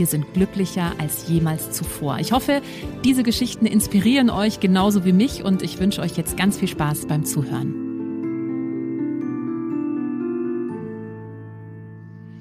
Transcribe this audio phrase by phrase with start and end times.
[0.00, 2.18] wir sind glücklicher als jemals zuvor.
[2.18, 2.62] Ich hoffe,
[3.04, 7.06] diese Geschichten inspirieren euch genauso wie mich und ich wünsche euch jetzt ganz viel Spaß
[7.06, 7.74] beim Zuhören.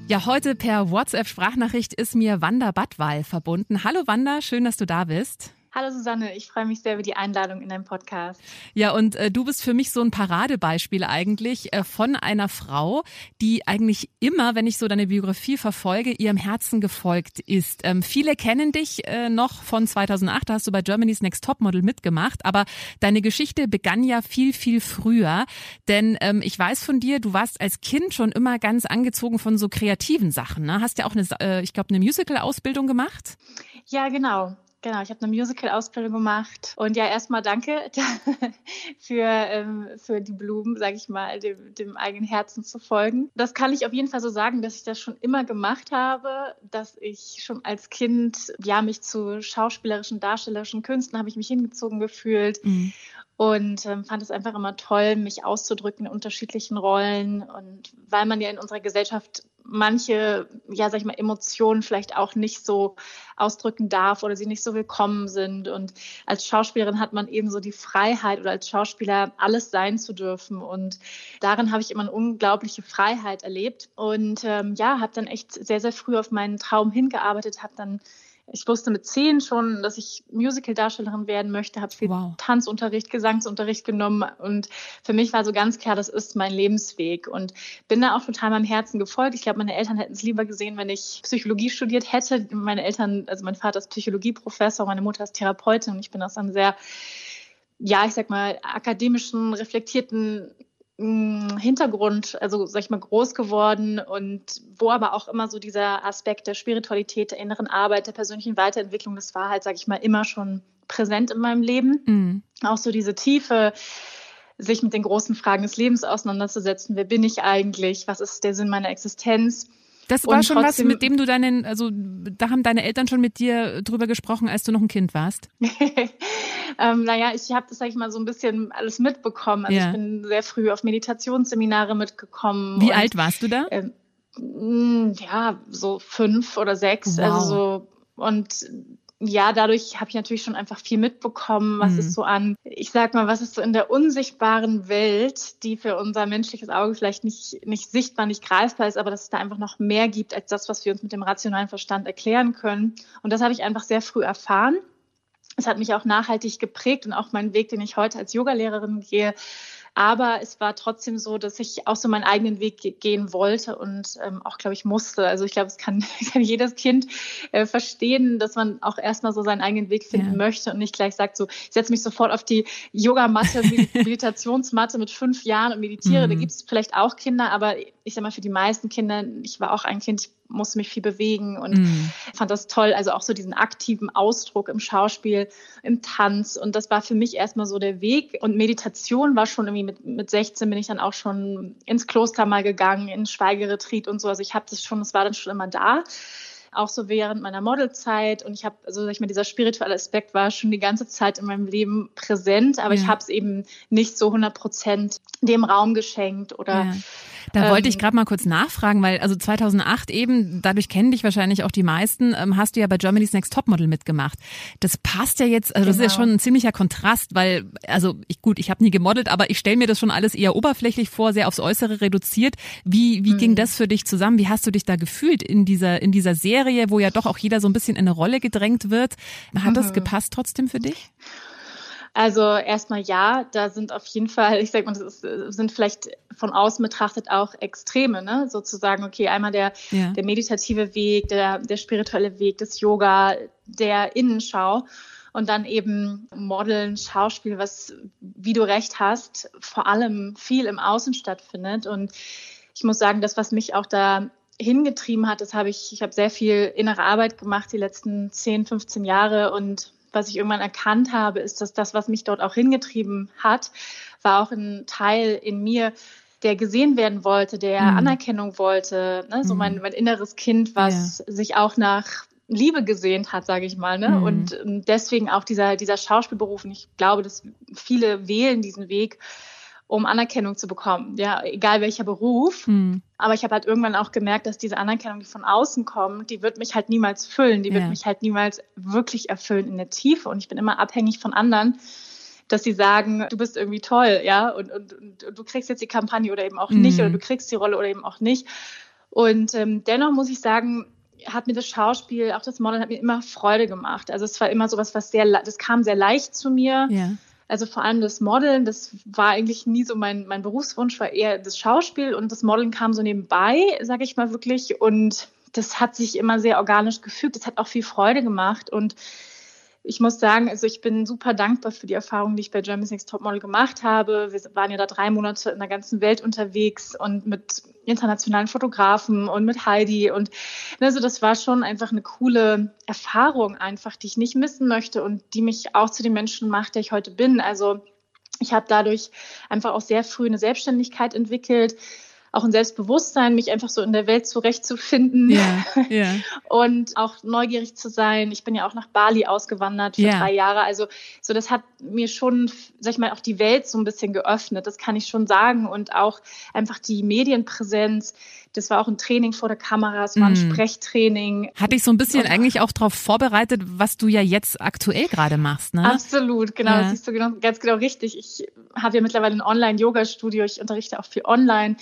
[0.07, 3.83] Ja, heute per WhatsApp-Sprachnachricht ist mir Wanda Badwal verbunden.
[3.83, 5.53] Hallo Wanda, schön, dass du da bist.
[5.71, 8.41] Hallo Susanne, ich freue mich sehr über die Einladung in deinen Podcast.
[8.73, 13.03] Ja, und äh, du bist für mich so ein Paradebeispiel eigentlich äh, von einer Frau,
[13.39, 17.81] die eigentlich immer, wenn ich so deine Biografie verfolge, ihrem Herzen gefolgt ist.
[17.83, 21.83] Ähm, viele kennen dich äh, noch von 2008, da hast du bei Germany's Next Topmodel
[21.83, 22.65] mitgemacht, aber
[22.99, 25.45] deine Geschichte begann ja viel, viel früher.
[25.87, 29.59] Denn ähm, ich weiß von dir, du warst als Kind schon immer ganz angezogen von
[29.59, 30.65] so kreativen Sachen.
[30.65, 30.81] Ne?
[30.81, 33.37] Hast ja auch eine, äh, ich glaube, eine Musical-Ausbildung gemacht.
[33.85, 34.57] Ja, genau.
[34.81, 36.73] Genau, ich habe eine Musical-Ausbildung gemacht.
[36.77, 37.91] Und ja, erstmal danke
[38.99, 43.29] für, ähm, für die Blumen, sage ich mal, dem, dem eigenen Herzen zu folgen.
[43.35, 46.55] Das kann ich auf jeden Fall so sagen, dass ich das schon immer gemacht habe,
[46.61, 51.99] dass ich schon als Kind, ja, mich zu schauspielerischen, darstellerischen Künsten habe ich mich hingezogen
[51.99, 52.63] gefühlt.
[52.63, 52.93] Mhm
[53.39, 57.41] und ähm, fand es einfach immer toll, mich auszudrücken in unterschiedlichen Rollen.
[57.41, 62.35] Und weil man ja in unserer Gesellschaft manche, ja, sag ich mal, Emotionen vielleicht auch
[62.35, 62.97] nicht so
[63.37, 65.69] ausdrücken darf oder sie nicht so willkommen sind.
[65.69, 65.93] Und
[66.25, 70.61] als Schauspielerin hat man eben so die Freiheit oder als Schauspieler alles sein zu dürfen.
[70.61, 70.99] Und
[71.39, 73.87] darin habe ich immer eine unglaubliche Freiheit erlebt.
[73.95, 78.01] Und ähm, ja, habe dann echt sehr, sehr früh auf meinen Traum hingearbeitet, habe dann
[78.51, 82.33] ich wusste mit zehn schon, dass ich Musical-Darstellerin werden möchte, habe viel wow.
[82.37, 84.69] Tanzunterricht, Gesangsunterricht genommen und
[85.03, 87.53] für mich war so ganz klar, das ist mein Lebensweg und
[87.87, 89.35] bin da auch total meinem Herzen gefolgt.
[89.35, 92.47] Ich glaube, meine Eltern hätten es lieber gesehen, wenn ich Psychologie studiert hätte.
[92.51, 96.37] Meine Eltern, also mein Vater ist Psychologieprofessor, meine Mutter ist Therapeutin und ich bin aus
[96.37, 96.75] einem sehr
[97.81, 100.51] ja, ich sag mal, akademischen, reflektierten
[100.99, 106.47] Hintergrund, also sag ich mal, groß geworden und wo aber auch immer so dieser Aspekt
[106.47, 110.25] der Spiritualität, der inneren Arbeit, der persönlichen Weiterentwicklung, das war halt, sag ich mal, immer
[110.25, 112.01] schon präsent in meinem Leben.
[112.05, 112.43] Mhm.
[112.63, 113.71] Auch so diese Tiefe,
[114.57, 116.97] sich mit den großen Fragen des Lebens auseinanderzusetzen.
[116.97, 118.07] Wer bin ich eigentlich?
[118.07, 119.69] Was ist der Sinn meiner Existenz?
[120.09, 123.21] Das war und schon was, mit dem du deinen, also da haben deine Eltern schon
[123.21, 125.49] mit dir drüber gesprochen, als du noch ein Kind warst.
[126.79, 129.65] ähm, naja, ich habe das, sag ich mal, so ein bisschen alles mitbekommen.
[129.65, 129.85] Also ja.
[129.85, 132.81] ich bin sehr früh auf Meditationsseminare mitgekommen.
[132.81, 133.67] Wie und, alt warst du da?
[133.69, 137.19] Ähm, ja, so fünf oder sechs.
[137.19, 137.23] Wow.
[137.23, 138.65] Also so und
[139.21, 141.99] ja, dadurch habe ich natürlich schon einfach viel mitbekommen, was mhm.
[141.99, 145.97] es so an, ich sag mal, was es so in der unsichtbaren Welt, die für
[145.97, 149.57] unser menschliches Auge vielleicht nicht, nicht sichtbar, nicht greifbar ist, aber dass es da einfach
[149.57, 152.95] noch mehr gibt als das, was wir uns mit dem rationalen Verstand erklären können.
[153.21, 154.77] Und das habe ich einfach sehr früh erfahren.
[155.57, 159.01] Es hat mich auch nachhaltig geprägt und auch meinen Weg, den ich heute als Yogalehrerin
[159.01, 159.33] gehe,
[159.95, 164.17] aber es war trotzdem so, dass ich auch so meinen eigenen Weg gehen wollte und
[164.25, 165.27] ähm, auch, glaube ich, musste.
[165.27, 166.03] Also ich glaube, es kann,
[166.33, 167.07] kann jedes Kind
[167.51, 170.37] äh, verstehen, dass man auch erstmal so seinen eigenen Weg finden ja.
[170.37, 173.61] möchte und nicht gleich sagt, so, ich setze mich sofort auf die Yogamatte,
[173.93, 176.27] Meditationsmatte mit fünf Jahren und meditiere.
[176.27, 176.31] Mhm.
[176.31, 177.75] Da gibt es vielleicht auch Kinder, aber
[178.09, 180.89] ich sag mal, für die meisten Kinder, ich war auch ein Kind, ich musste mich
[180.89, 182.09] viel bewegen und mm.
[182.33, 182.91] fand das toll.
[182.93, 185.47] Also auch so diesen aktiven Ausdruck im Schauspiel,
[185.83, 186.57] im Tanz.
[186.57, 188.39] Und das war für mich erstmal so der Weg.
[188.41, 192.47] Und Meditation war schon irgendwie mit, mit 16 bin ich dann auch schon ins Kloster
[192.47, 194.27] mal gegangen, in Schweigeretreat und so.
[194.27, 196.03] Also ich habe das schon, es war dann schon immer da
[196.71, 198.43] auch so während meiner Modelzeit.
[198.43, 201.39] Und ich habe, also sag ich mal, dieser spirituelle Aspekt war schon die ganze Zeit
[201.39, 203.01] in meinem Leben präsent, aber ja.
[203.01, 206.95] ich habe es eben nicht so 100 Prozent dem Raum geschenkt oder ja.
[207.53, 211.11] Da ähm, wollte ich ähm, gerade mal kurz nachfragen, weil also 2008 eben, dadurch kennen
[211.11, 214.39] dich wahrscheinlich auch die meisten, ähm, hast du ja bei Germany's Next Topmodel mitgemacht.
[214.79, 215.87] Das passt ja jetzt, also genau.
[215.87, 216.27] das ist ja genau.
[216.27, 219.77] schon ein ziemlicher Kontrast, weil, also ich, gut, ich habe nie gemodelt, aber ich stelle
[219.77, 222.55] mir das schon alles eher oberflächlich vor, sehr aufs Äußere reduziert.
[222.83, 223.37] Wie, wie mhm.
[223.37, 224.37] ging das für dich zusammen?
[224.37, 227.37] Wie hast du dich da gefühlt in dieser, in dieser Serie, wo ja doch auch
[227.37, 229.15] jeder so ein bisschen in eine Rolle gedrängt wird?
[229.55, 229.73] Hat mhm.
[229.73, 231.11] das gepasst trotzdem für dich?
[232.13, 236.09] Also erstmal ja, da sind auf jeden Fall, ich sag mal, das ist, sind vielleicht
[236.35, 238.47] von außen betrachtet auch Extreme, ne?
[238.49, 240.11] Sozusagen, okay, einmal der, ja.
[240.11, 243.35] der meditative Weg, der, der spirituelle Weg, des Yoga,
[243.65, 244.85] der Innenschau
[245.33, 251.13] und dann eben Modeln, Schauspiel, was, wie du recht hast, vor allem viel im Außen
[251.13, 251.85] stattfindet.
[251.85, 252.11] Und
[252.75, 254.29] ich muss sagen, das, was mich auch da
[254.59, 258.65] hingetrieben hat, das habe ich, ich habe sehr viel innere Arbeit gemacht die letzten 10,
[258.65, 262.53] 15 Jahre und was ich irgendwann erkannt habe, ist, dass das, was mich dort auch
[262.53, 263.71] hingetrieben hat,
[264.21, 265.93] war auch ein Teil in mir,
[266.43, 267.97] der gesehen werden wollte, der mhm.
[267.97, 269.43] Anerkennung wollte, ne?
[269.43, 269.81] so mein, mhm.
[269.81, 271.33] mein inneres Kind, was ja.
[271.33, 273.97] sich auch nach Liebe gesehnt hat, sage ich mal.
[273.99, 274.09] Ne?
[274.09, 274.23] Mhm.
[274.23, 276.65] Und ähm, deswegen auch dieser, dieser Schauspielberuf.
[276.65, 279.19] Und ich glaube, dass viele wählen diesen Weg,
[279.89, 281.15] um Anerkennung zu bekommen.
[281.17, 282.67] Ja, egal welcher Beruf.
[282.67, 283.01] Mhm.
[283.17, 286.43] Aber ich habe halt irgendwann auch gemerkt, dass diese Anerkennung, die von außen kommt, die
[286.43, 287.63] wird mich halt niemals füllen.
[287.63, 287.75] Die ja.
[287.75, 290.29] wird mich halt niemals wirklich erfüllen in der Tiefe.
[290.29, 291.79] Und ich bin immer abhängig von anderen
[292.47, 295.87] dass sie sagen, du bist irgendwie toll, ja, und, und, und du kriegst jetzt die
[295.87, 297.01] Kampagne oder eben auch nicht, mhm.
[297.01, 298.47] oder du kriegst die Rolle oder eben auch nicht.
[299.11, 300.87] Und ähm, dennoch muss ich sagen,
[301.27, 304.09] hat mir das Schauspiel, auch das Modeln hat mir immer Freude gemacht.
[304.09, 306.87] Also es war immer sowas, was sehr, das kam sehr leicht zu mir.
[306.89, 307.11] Ja.
[307.49, 311.39] Also vor allem das Modeln, das war eigentlich nie so mein, mein Berufswunsch, war eher
[311.39, 314.79] das Schauspiel und das Modeln kam so nebenbei, sage ich mal wirklich.
[314.79, 317.35] Und das hat sich immer sehr organisch gefügt.
[317.35, 318.95] Das hat auch viel Freude gemacht und
[319.89, 322.91] ich muss sagen, also ich bin super dankbar für die Erfahrung, die ich bei Germany's
[322.91, 324.31] Next Topmodel gemacht habe.
[324.31, 329.27] Wir waren ja da drei Monate in der ganzen Welt unterwegs und mit internationalen Fotografen
[329.27, 330.29] und mit Heidi und
[330.79, 335.23] also das war schon einfach eine coole Erfahrung einfach, die ich nicht missen möchte und
[335.33, 337.41] die mich auch zu dem Menschen macht, der ich heute bin.
[337.41, 337.83] Also
[338.39, 339.09] ich habe dadurch
[339.49, 341.75] einfach auch sehr früh eine Selbstständigkeit entwickelt
[342.31, 346.13] auch ein Selbstbewusstsein, mich einfach so in der Welt zurechtzufinden ja, ja.
[346.47, 348.31] und auch neugierig zu sein.
[348.31, 350.19] Ich bin ja auch nach Bali ausgewandert für ja.
[350.19, 350.61] drei Jahre.
[350.61, 350.87] Also
[351.21, 354.67] so das hat mir schon, sag ich mal, auch die Welt so ein bisschen geöffnet.
[354.67, 356.21] Das kann ich schon sagen und auch
[356.53, 358.13] einfach die Medienpräsenz.
[358.53, 360.51] Das war auch ein Training vor der Kamera, es war ein mm.
[360.51, 361.51] Sprechtraining.
[361.53, 365.07] Hat dich so ein bisschen und, eigentlich auch darauf vorbereitet, was du ja jetzt aktuell
[365.07, 365.85] gerade machst, ne?
[365.85, 366.81] Absolut, genau, ja.
[366.81, 368.17] das siehst du genau, ganz genau richtig.
[368.17, 371.75] Ich habe ja mittlerweile ein Online-Yoga-Studio, ich unterrichte auch viel online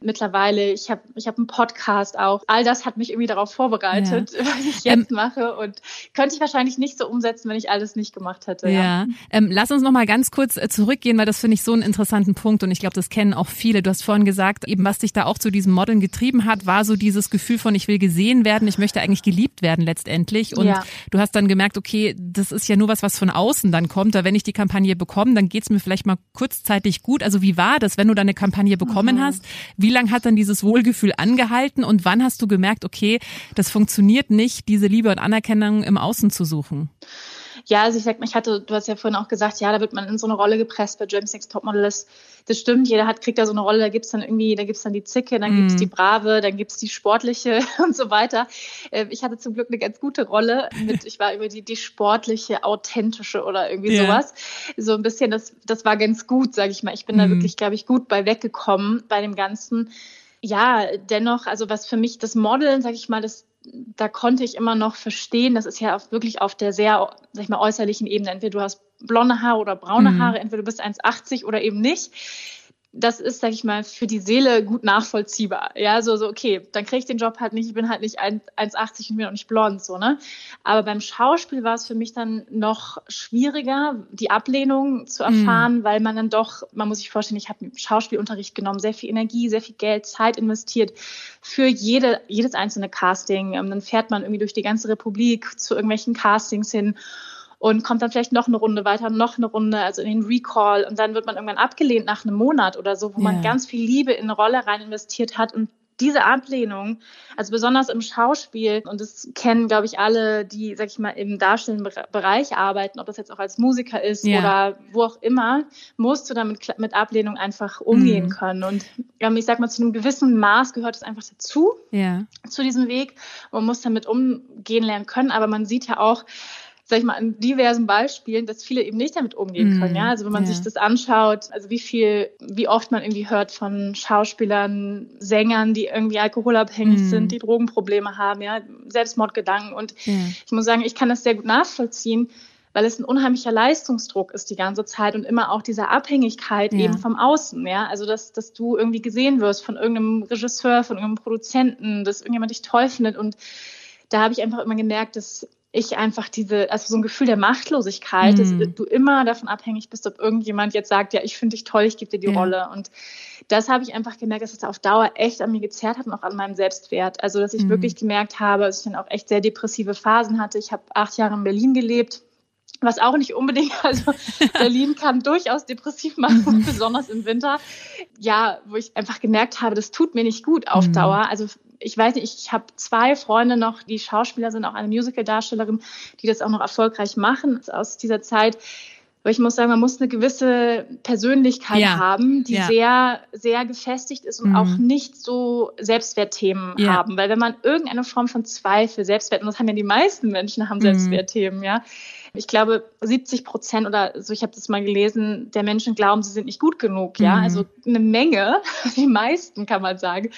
[0.00, 2.42] mittlerweile, ich habe ich hab einen Podcast auch.
[2.46, 4.40] All das hat mich irgendwie darauf vorbereitet, ja.
[4.44, 5.76] was ich jetzt ähm, mache und
[6.14, 8.68] könnte ich wahrscheinlich nicht so umsetzen, wenn ich alles nicht gemacht hätte.
[8.68, 9.06] Ja, ja.
[9.30, 11.82] Ähm, lass uns noch mal ganz kurz äh, zurückgehen, weil das finde ich so einen
[11.82, 13.82] interessanten Punkt und ich glaube, das kennen auch viele.
[13.82, 16.84] Du hast vorhin gesagt, eben was dich da auch zu diesem Modeln getrieben hat, war
[16.84, 20.66] so dieses Gefühl von, ich will gesehen werden, ich möchte eigentlich geliebt werden letztendlich und
[20.66, 20.82] ja.
[21.10, 24.14] du hast dann gemerkt, okay, das ist ja nur was, was von außen dann kommt,
[24.14, 27.22] da wenn ich die Kampagne bekomme, dann geht's mir vielleicht mal kurzzeitig gut.
[27.22, 29.20] Also wie war das, wenn du deine Kampagne bekommen mhm.
[29.20, 29.44] hast?
[29.82, 33.18] Wie lange hat dann dieses Wohlgefühl angehalten und wann hast du gemerkt, okay,
[33.54, 36.88] das funktioniert nicht, diese Liebe und Anerkennung im Außen zu suchen?
[37.66, 39.80] Ja, also ich sag mal, ich hatte, du hast ja vorhin auch gesagt, ja, da
[39.80, 41.82] wird man in so eine Rolle gepresst bei James Next Topmodel.
[41.82, 42.06] Das,
[42.46, 44.82] das stimmt, jeder hat, kriegt da so eine Rolle, da gibt's dann irgendwie, da gibt's
[44.82, 45.56] dann die Zicke, dann mm.
[45.56, 48.48] gibt's die Brave, dann gibt's die Sportliche und so weiter.
[48.90, 51.76] Äh, ich hatte zum Glück eine ganz gute Rolle mit, ich war über die, die
[51.76, 54.06] sportliche, authentische oder irgendwie yeah.
[54.06, 54.34] sowas.
[54.76, 56.94] So ein bisschen, das, das war ganz gut, sage ich mal.
[56.94, 57.18] Ich bin mm.
[57.18, 59.90] da wirklich, glaube ich, gut bei weggekommen bei dem Ganzen
[60.44, 64.56] ja, dennoch, also was für mich das Modeln, sag ich mal, das da konnte ich
[64.56, 68.06] immer noch verstehen, das ist ja auch wirklich auf der sehr, sag ich mal, äußerlichen
[68.06, 68.30] Ebene.
[68.30, 70.22] Entweder du hast blonde Haare oder braune mhm.
[70.22, 72.12] Haare, entweder du bist 1,80 oder eben nicht
[72.94, 75.70] das ist, sag ich mal, für die Seele gut nachvollziehbar.
[75.76, 78.20] Ja, so, so, okay, dann kriege ich den Job halt nicht, ich bin halt nicht
[78.20, 80.18] 1,80 und bin auch nicht blond, so, ne?
[80.62, 85.38] Aber beim Schauspiel war es für mich dann noch schwieriger, die Ablehnung zu mhm.
[85.38, 85.84] erfahren, mm.
[85.84, 89.48] weil man dann doch, man muss sich vorstellen, ich habe Schauspielunterricht genommen, sehr viel Energie,
[89.48, 90.92] sehr viel Geld, Zeit investiert
[91.40, 93.54] für jede, jedes einzelne Casting.
[93.54, 96.96] Ähm, dann fährt man irgendwie durch die ganze Republik zu irgendwelchen Castings hin
[97.62, 100.84] und kommt dann vielleicht noch eine Runde weiter, noch eine Runde, also in den Recall
[100.84, 103.22] und dann wird man irgendwann abgelehnt nach einem Monat oder so, wo ja.
[103.22, 105.68] man ganz viel Liebe in eine Rolle rein investiert hat und
[106.00, 106.98] diese Ablehnung,
[107.36, 111.38] also besonders im Schauspiel, und das kennen, glaube ich, alle, die, sag ich mal, im
[111.38, 114.40] darstellenden Bereich arbeiten, ob das jetzt auch als Musiker ist ja.
[114.40, 115.62] oder wo auch immer,
[115.96, 118.30] musst du damit mit Ablehnung einfach umgehen mhm.
[118.30, 118.64] können.
[118.64, 118.84] Und
[119.20, 122.24] ähm, ich sag mal, zu einem gewissen Maß gehört es einfach dazu, ja.
[122.48, 123.14] zu diesem Weg.
[123.52, 126.24] Man muss damit umgehen lernen können, aber man sieht ja auch,
[126.84, 129.94] sag ich mal, an diversen Beispielen, dass viele eben nicht damit umgehen können.
[129.94, 130.50] Ja, also wenn man ja.
[130.50, 135.86] sich das anschaut, also wie viel, wie oft man irgendwie hört von Schauspielern, Sängern, die
[135.86, 137.08] irgendwie alkoholabhängig mm.
[137.08, 139.74] sind, die Drogenprobleme haben, ja, Selbstmordgedanken.
[139.74, 140.14] Und ja.
[140.44, 142.30] ich muss sagen, ich kann das sehr gut nachvollziehen,
[142.72, 146.80] weil es ein unheimlicher Leistungsdruck ist die ganze Zeit und immer auch diese Abhängigkeit ja.
[146.80, 147.86] eben vom Außen, ja.
[147.86, 152.50] Also dass, dass du irgendwie gesehen wirst von irgendeinem Regisseur, von irgendeinem Produzenten, dass irgendjemand
[152.50, 153.16] dich toll findet.
[153.16, 153.36] Und
[154.08, 157.38] da habe ich einfach immer gemerkt, dass ich einfach diese, also so ein Gefühl der
[157.38, 158.60] Machtlosigkeit, mhm.
[158.60, 161.84] dass du immer davon abhängig bist, ob irgendjemand jetzt sagt, ja, ich finde dich toll,
[161.84, 162.38] ich gebe dir die ja.
[162.38, 162.68] Rolle.
[162.70, 162.90] Und
[163.48, 166.12] das habe ich einfach gemerkt, dass es auf Dauer echt an mir gezerrt hat und
[166.12, 167.22] auch an meinem Selbstwert.
[167.22, 167.70] Also, dass ich mhm.
[167.70, 170.58] wirklich gemerkt habe, dass ich dann auch echt sehr depressive Phasen hatte.
[170.58, 172.22] Ich habe acht Jahre in Berlin gelebt
[172.80, 174.12] was auch nicht unbedingt, also
[174.52, 176.64] Berlin kann durchaus depressiv machen, mhm.
[176.64, 177.60] besonders im Winter.
[178.18, 180.92] Ja, wo ich einfach gemerkt habe, das tut mir nicht gut auf mhm.
[180.92, 181.28] Dauer.
[181.30, 181.46] Also
[181.82, 185.80] ich weiß nicht, ich habe zwei Freunde noch, die Schauspieler sind, auch eine Musical-Darstellerin,
[186.20, 188.56] die das auch noch erfolgreich machen aus dieser Zeit.
[189.22, 191.96] Aber ich muss sagen, man muss eine gewisse Persönlichkeit ja.
[191.96, 192.66] haben, die ja.
[192.66, 194.56] sehr, sehr gefestigt ist und mhm.
[194.56, 196.94] auch nicht so Selbstwertthemen ja.
[196.94, 197.16] haben.
[197.16, 200.68] Weil wenn man irgendeine Form von Zweifel, Selbstwert, und das haben ja die meisten Menschen,
[200.68, 200.82] haben mhm.
[200.82, 201.84] Selbstwertthemen, ja
[202.34, 206.32] ich glaube, 70 Prozent oder so, ich habe das mal gelesen, der Menschen glauben, sie
[206.32, 207.20] sind nicht gut genug.
[207.20, 207.42] Ja, mhm.
[207.42, 208.56] also eine Menge,
[208.96, 210.30] die meisten kann man sagen.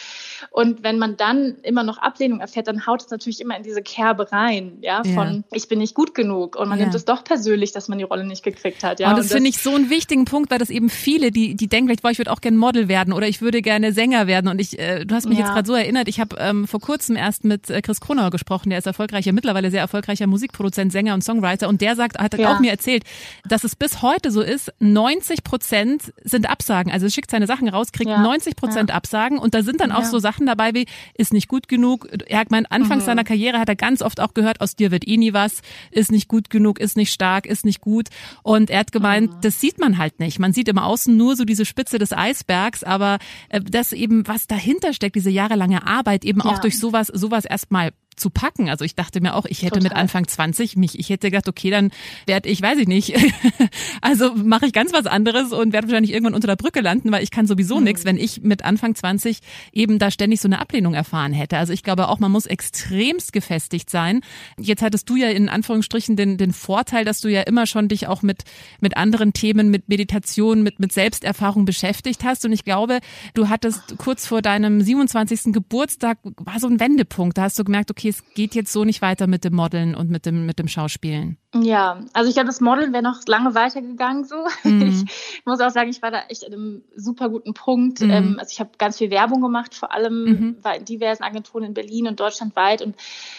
[0.50, 3.80] Und wenn man dann immer noch Ablehnung erfährt, dann haut es natürlich immer in diese
[3.80, 5.42] Kerbe rein, ja, von ja.
[5.52, 6.56] ich bin nicht gut genug.
[6.56, 6.86] Und man ja.
[6.86, 8.98] nimmt es doch persönlich, dass man die Rolle nicht gekriegt hat.
[8.98, 11.54] Ja, und das, das finde ich so einen wichtigen Punkt, weil das eben viele, die,
[11.54, 14.26] die denken vielleicht, boah, ich würde auch gerne Model werden oder ich würde gerne Sänger
[14.26, 14.48] werden.
[14.48, 15.44] Und ich, äh, du hast mich ja.
[15.44, 18.70] jetzt gerade so erinnert, ich habe ähm, vor kurzem erst mit äh, Chris Kronauer gesprochen,
[18.70, 21.68] der ist erfolgreicher, mittlerweile sehr erfolgreicher Musikproduzent, Sänger und Songwriter.
[21.68, 22.54] Und der sagt, hat ja.
[22.54, 23.04] auch mir erzählt,
[23.46, 26.90] dass es bis heute so ist, 90 Prozent sind Absagen.
[26.90, 28.22] Also schickt seine Sachen raus, kriegt ja.
[28.22, 28.96] 90 Prozent ja.
[28.96, 32.08] Absagen und da sind dann auch so Sachen dabei wie, ist nicht gut genug.
[32.26, 33.06] Er hat mein Anfangs mhm.
[33.06, 35.60] seiner Karriere hat er ganz oft auch gehört, aus dir wird eh nie was,
[35.90, 38.08] ist nicht gut genug, ist nicht stark, ist nicht gut.
[38.42, 39.40] Und er hat gemeint, mhm.
[39.42, 40.38] das sieht man halt nicht.
[40.38, 43.18] Man sieht im Außen nur so diese Spitze des Eisbergs, aber
[43.50, 47.92] äh, das eben, was dahinter steckt, diese jahrelange Arbeit, eben auch durch sowas, sowas erstmal
[48.16, 48.68] zu packen.
[48.68, 49.82] Also ich dachte mir auch, ich hätte Total.
[49.82, 51.90] mit Anfang 20 mich, ich hätte gedacht, okay, dann
[52.26, 53.14] werde ich, weiß ich nicht,
[54.00, 57.22] also mache ich ganz was anderes und werde wahrscheinlich irgendwann unter der Brücke landen, weil
[57.22, 57.84] ich kann sowieso mhm.
[57.84, 59.38] nichts, wenn ich mit Anfang 20
[59.72, 61.58] eben da ständig so eine Ablehnung erfahren hätte.
[61.58, 64.20] Also ich glaube auch, man muss extremst gefestigt sein.
[64.58, 68.06] Jetzt hattest du ja in Anführungsstrichen den, den Vorteil, dass du ja immer schon dich
[68.06, 68.44] auch mit,
[68.80, 72.44] mit anderen Themen, mit Meditation, mit, mit Selbsterfahrung beschäftigt hast.
[72.44, 73.00] Und ich glaube,
[73.34, 75.52] du hattest kurz vor deinem 27.
[75.52, 77.38] Geburtstag war so ein Wendepunkt.
[77.38, 79.94] Da hast du gemerkt, okay, okay, es geht jetzt so nicht weiter mit dem Modeln
[79.94, 81.38] und mit dem, mit dem Schauspielen?
[81.54, 84.46] Ja, also ich glaube, das Modeln wäre noch lange weitergegangen so.
[84.64, 85.06] Mhm.
[85.06, 88.00] Ich muss auch sagen, ich war da echt an einem super guten Punkt.
[88.00, 88.10] Mhm.
[88.10, 90.56] Ähm, also ich habe ganz viel Werbung gemacht, vor allem mhm.
[90.62, 92.82] bei diversen Agenturen in Berlin und deutschlandweit.
[92.82, 92.96] Und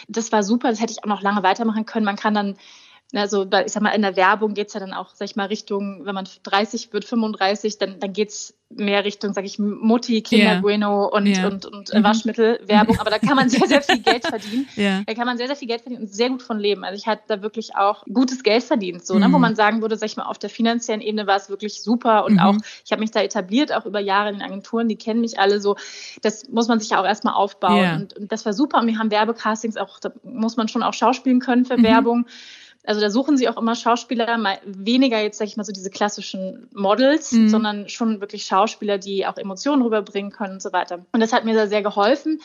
[0.08, 2.04] das war super, das hätte ich auch noch lange weitermachen können.
[2.04, 2.56] Man kann dann
[3.14, 6.04] also ich sag mal, in der Werbung geht's ja dann auch, sag ich mal, Richtung,
[6.04, 10.60] wenn man 30 wird, 35, dann, dann geht's mehr Richtung, sag ich, Mutti, Kinder yeah.
[10.60, 11.46] Bueno und, yeah.
[11.46, 12.02] und, und mhm.
[12.02, 12.98] Waschmittelwerbung.
[12.98, 14.68] Aber da kann man sehr, sehr viel Geld verdienen.
[14.76, 15.04] Yeah.
[15.06, 16.82] Da kann man sehr, sehr viel Geld verdienen und sehr gut von leben.
[16.82, 19.20] Also ich hatte da wirklich auch gutes Geld verdient, so, mhm.
[19.20, 19.42] ne, wo mhm.
[19.42, 22.34] man sagen würde, sag ich mal, auf der finanziellen Ebene war es wirklich super und
[22.34, 22.40] mhm.
[22.40, 25.38] auch, ich habe mich da etabliert, auch über Jahre in den Agenturen, die kennen mich
[25.38, 25.76] alle so.
[26.22, 28.02] Das muss man sich ja auch erstmal aufbauen.
[28.02, 28.80] Und, und das war super.
[28.80, 31.84] Und wir haben Werbecastings auch, da muss man schon auch schauspielen können für mhm.
[31.84, 32.26] Werbung.
[32.86, 35.90] Also da suchen sie auch immer Schauspieler, mal weniger jetzt, sag ich mal, so diese
[35.90, 37.48] klassischen Models, mhm.
[37.48, 41.04] sondern schon wirklich Schauspieler, die auch Emotionen rüberbringen können und so weiter.
[41.12, 42.40] Und das hat mir da sehr geholfen.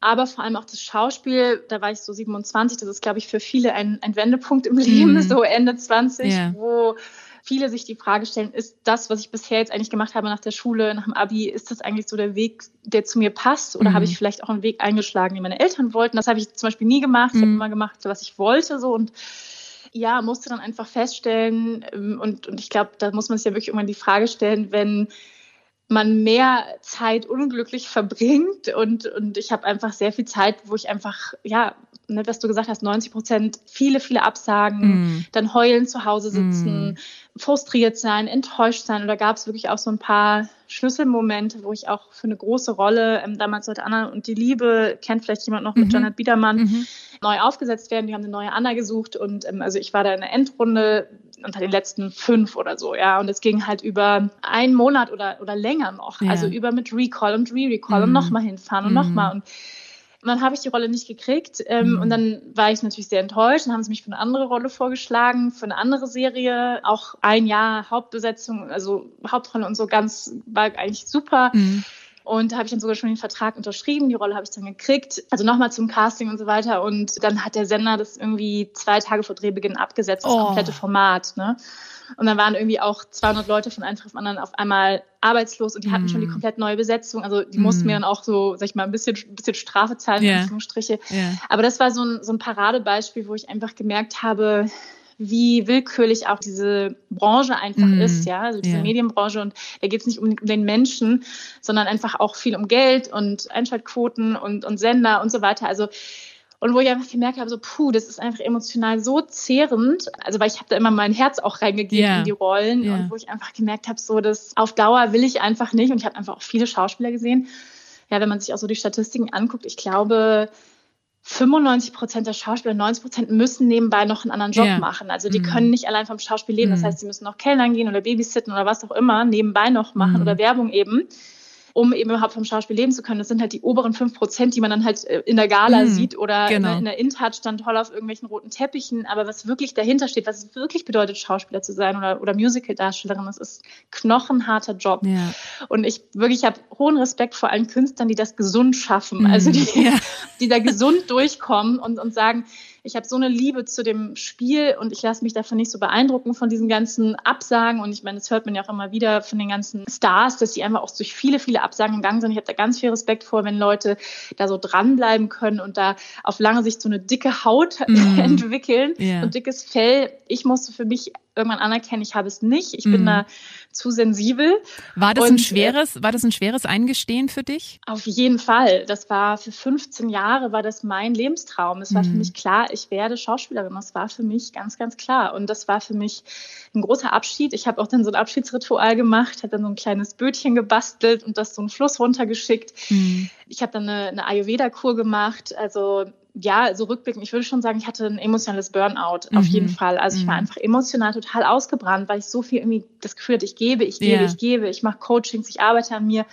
[0.00, 3.28] Aber vor allem auch das Schauspiel, da war ich so 27, das ist, glaube ich,
[3.28, 5.22] für viele ein, ein Wendepunkt im Leben, mhm.
[5.22, 6.52] so Ende 20, yeah.
[6.56, 6.96] wo
[7.42, 10.38] viele sich die Frage stellen, ist das, was ich bisher jetzt eigentlich gemacht habe nach
[10.38, 13.74] der Schule, nach dem Abi, ist das eigentlich so der Weg, der zu mir passt?
[13.74, 13.94] Oder mhm.
[13.94, 16.16] habe ich vielleicht auch einen Weg eingeschlagen, den meine Eltern wollten?
[16.16, 17.34] Das habe ich zum Beispiel nie gemacht.
[17.34, 17.40] Mhm.
[17.40, 19.12] Ich habe immer gemacht, was ich wollte so und
[19.94, 23.50] ja, musste dann einfach feststellen, ähm, und, und ich glaube, da muss man sich ja
[23.50, 25.08] wirklich irgendwann die Frage stellen, wenn
[25.92, 30.88] man mehr Zeit unglücklich verbringt und, und ich habe einfach sehr viel Zeit, wo ich
[30.88, 31.74] einfach, ja,
[32.08, 35.26] ne, was du gesagt hast, 90 Prozent, viele, viele Absagen, mm.
[35.32, 37.38] dann heulen zu Hause sitzen, mm.
[37.38, 39.02] frustriert sein, enttäuscht sein.
[39.02, 42.36] Und da gab es wirklich auch so ein paar Schlüsselmomente, wo ich auch für eine
[42.36, 45.90] große Rolle, ähm, damals sollte Anna und die Liebe, kennt vielleicht jemand noch mit mhm.
[45.90, 46.86] Janet Biedermann, mhm.
[47.22, 48.06] neu aufgesetzt werden.
[48.06, 51.08] Die haben eine neue Anna gesucht und ähm, also ich war da in der Endrunde
[51.44, 53.20] unter den letzten fünf oder so, ja.
[53.20, 56.20] Und es ging halt über einen Monat oder, oder länger noch.
[56.20, 56.30] Ja.
[56.30, 58.04] Also über mit Recall und Re-Recall mhm.
[58.04, 58.96] und nochmal hinfahren und mhm.
[58.96, 59.32] nochmal.
[59.32, 59.42] Und
[60.28, 62.00] dann habe ich die Rolle nicht gekriegt ähm, mhm.
[62.00, 63.66] und dann war ich natürlich sehr enttäuscht.
[63.66, 66.80] Dann haben sie mich für eine andere Rolle vorgeschlagen, für eine andere Serie.
[66.84, 71.50] Auch ein Jahr Hauptbesetzung, also Hauptrolle und so ganz, war eigentlich super.
[71.52, 71.82] Mhm.
[72.24, 74.08] Und da habe ich dann sogar schon den Vertrag unterschrieben.
[74.08, 75.22] Die Rolle habe ich dann gekriegt.
[75.30, 76.82] Also nochmal zum Casting und so weiter.
[76.82, 80.46] Und dann hat der Sender das irgendwie zwei Tage vor Drehbeginn abgesetzt, das oh.
[80.46, 81.34] komplette Format.
[81.36, 81.56] Ne?
[82.16, 85.84] Und dann waren irgendwie auch 200 Leute von einem auf anderen auf einmal arbeitslos und
[85.84, 86.08] die hatten mm.
[86.08, 86.32] schon die mm.
[86.32, 87.22] komplett neue Besetzung.
[87.22, 87.62] Also die mm.
[87.62, 90.32] mussten mir dann auch so, sag ich mal, ein bisschen, ein bisschen Strafe zahlen, yeah.
[90.32, 90.98] in Anführungsstriche.
[91.10, 91.38] Yeah.
[91.48, 94.66] Aber das war so ein, so ein Paradebeispiel, wo ich einfach gemerkt habe,
[95.18, 98.00] wie willkürlich auch diese Branche einfach mm.
[98.00, 98.82] ist, ja, also diese yeah.
[98.82, 99.40] Medienbranche.
[99.40, 101.24] Und da geht es nicht um den Menschen,
[101.60, 105.66] sondern einfach auch viel um Geld und Einschaltquoten und, und Sender und so weiter.
[105.68, 105.88] Also
[106.62, 110.06] Und wo ich einfach gemerkt habe, so, puh, das ist einfach emotional so zehrend.
[110.24, 112.18] Also, weil ich habe da immer mein Herz auch reingegeben yeah.
[112.18, 112.84] in die Rollen.
[112.84, 112.94] Yeah.
[112.94, 115.90] Und wo ich einfach gemerkt habe, so, das auf Dauer will ich einfach nicht.
[115.90, 117.48] Und ich habe einfach auch viele Schauspieler gesehen.
[118.10, 120.50] Ja, wenn man sich auch so die Statistiken anguckt, ich glaube,
[121.24, 124.78] 95 Prozent der Schauspieler, 90 Prozent müssen nebenbei noch einen anderen Job yeah.
[124.78, 125.10] machen.
[125.10, 125.44] Also die mm.
[125.44, 126.72] können nicht allein vom Schauspiel leben.
[126.72, 126.84] Das mm.
[126.84, 130.18] heißt, sie müssen noch Kellnern gehen oder Babysitten oder was auch immer nebenbei noch machen
[130.18, 130.22] mm.
[130.22, 131.06] oder Werbung eben
[131.72, 133.18] um eben überhaupt vom Schauspiel leben zu können.
[133.18, 135.84] Das sind halt die oberen fünf Prozent, die man dann halt äh, in der Gala
[135.84, 136.76] mhm, sieht oder genau.
[136.76, 139.06] in der InTouch dann toll auf irgendwelchen roten Teppichen.
[139.06, 143.26] Aber was wirklich dahinter steht, was es wirklich bedeutet, Schauspieler zu sein oder, oder Musical-Darstellerin,
[143.26, 145.04] das ist knochenharter Job.
[145.04, 145.32] Ja.
[145.68, 149.50] Und ich wirklich habe hohen Respekt vor allen Künstlern, die das gesund schaffen, mhm, also
[149.50, 149.94] die, ja.
[150.40, 152.44] die da gesund durchkommen und, und sagen,
[152.84, 155.78] ich habe so eine Liebe zu dem Spiel und ich lasse mich davon nicht so
[155.78, 157.80] beeindrucken von diesen ganzen Absagen.
[157.80, 160.54] Und ich meine, das hört man ja auch immer wieder von den ganzen Stars, dass
[160.54, 162.30] sie einfach auch durch viele, viele Absagen gegangen sind.
[162.30, 163.96] Ich habe da ganz viel Respekt vor, wenn Leute
[164.36, 168.18] da so dranbleiben können und da auf lange Sicht so eine dicke Haut mm.
[168.18, 169.22] entwickeln yeah.
[169.22, 170.10] und dickes Fell.
[170.28, 172.74] Ich musste für mich irgendwann anerkennen, ich habe es nicht.
[172.74, 172.92] Ich mm.
[172.92, 173.06] bin mhm.
[173.06, 173.26] da
[173.70, 174.60] zu sensibel.
[174.96, 177.80] War das und, ein äh, schweres, war das ein schweres Eingestehen für dich?
[177.86, 178.84] Auf jeden Fall.
[178.86, 181.80] Das war für 15 Jahre war das mein Lebenstraum.
[181.80, 182.18] Es war für mhm.
[182.18, 183.74] mich klar, ich werde Schauspielerin.
[183.74, 185.34] Das war für mich ganz, ganz klar.
[185.34, 186.22] Und das war für mich
[186.74, 187.54] ein großer Abschied.
[187.54, 191.22] Ich habe auch dann so ein Abschiedsritual gemacht, habe dann so ein kleines Bötchen gebastelt
[191.22, 192.72] und das so einen Fluss runtergeschickt.
[192.90, 193.26] Mm.
[193.48, 195.54] Ich habe dann eine, eine Ayurveda-Kur gemacht.
[195.56, 199.38] Also ja, so rückblickend, ich würde schon sagen, ich hatte ein emotionales Burnout, mhm.
[199.38, 199.98] auf jeden Fall.
[199.98, 200.40] Also ich war mhm.
[200.40, 203.98] einfach emotional total ausgebrannt, weil ich so viel irgendwie das Gefühl hatte, ich gebe, ich
[203.98, 204.24] gebe, yeah.
[204.24, 206.24] ich gebe, ich mache Coachings, ich arbeite an mir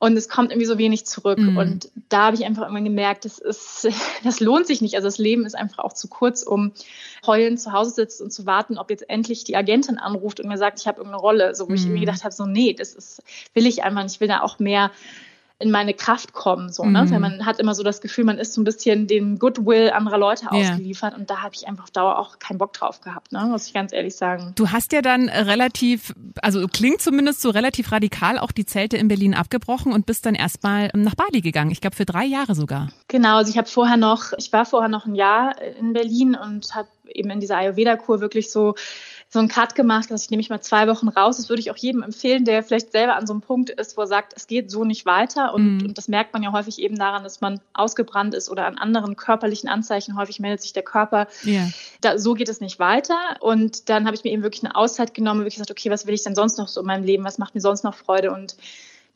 [0.00, 1.38] und es kommt irgendwie so wenig zurück.
[1.38, 1.56] Mhm.
[1.56, 3.88] Und da habe ich einfach immer gemerkt, das ist,
[4.24, 4.94] das lohnt sich nicht.
[4.94, 6.72] Also das Leben ist einfach auch zu kurz, um
[7.26, 10.58] heulend zu Hause sitzt und zu warten, ob jetzt endlich die Agentin anruft und mir
[10.58, 11.54] sagt, ich habe irgendeine Rolle.
[11.54, 12.00] So, wo ich mir mhm.
[12.00, 13.22] gedacht habe, so, nee, das ist,
[13.54, 14.14] will ich einfach nicht.
[14.14, 14.92] Ich will da auch mehr
[15.60, 16.70] in meine Kraft kommen.
[16.70, 17.04] So, ne?
[17.04, 17.10] Mhm.
[17.10, 20.18] Weil man hat immer so das Gefühl, man ist so ein bisschen dem Goodwill anderer
[20.18, 21.16] Leute ausgeliefert.
[21.16, 23.44] Und da habe ich einfach auf Dauer auch keinen Bock drauf gehabt, ne?
[23.50, 24.52] muss ich ganz ehrlich sagen.
[24.54, 29.08] Du hast ja dann relativ, also klingt zumindest so relativ radikal, auch die Zelte in
[29.08, 31.72] Berlin abgebrochen und bist dann erstmal nach Bali gegangen.
[31.72, 32.90] Ich glaube für drei Jahre sogar.
[33.08, 36.72] Genau, also ich habe vorher noch, ich war vorher noch ein Jahr in Berlin und
[36.74, 38.74] habe eben in dieser Ayurveda-Kur wirklich so
[39.30, 41.36] so einen Cut gemacht, dass ich nehme ich mal zwei Wochen raus.
[41.36, 44.00] Das würde ich auch jedem empfehlen, der vielleicht selber an so einem Punkt ist, wo
[44.00, 45.52] er sagt, es geht so nicht weiter.
[45.52, 45.86] Und, mhm.
[45.88, 49.16] und das merkt man ja häufig eben daran, dass man ausgebrannt ist oder an anderen
[49.16, 50.16] körperlichen Anzeichen.
[50.16, 51.28] Häufig meldet sich der Körper.
[51.44, 51.68] Yeah.
[52.00, 53.18] Da, so geht es nicht weiter.
[53.40, 56.06] Und dann habe ich mir eben wirklich eine Auszeit genommen und wirklich gesagt, okay, was
[56.06, 57.24] will ich denn sonst noch so in meinem Leben?
[57.24, 58.32] Was macht mir sonst noch Freude?
[58.32, 58.56] Und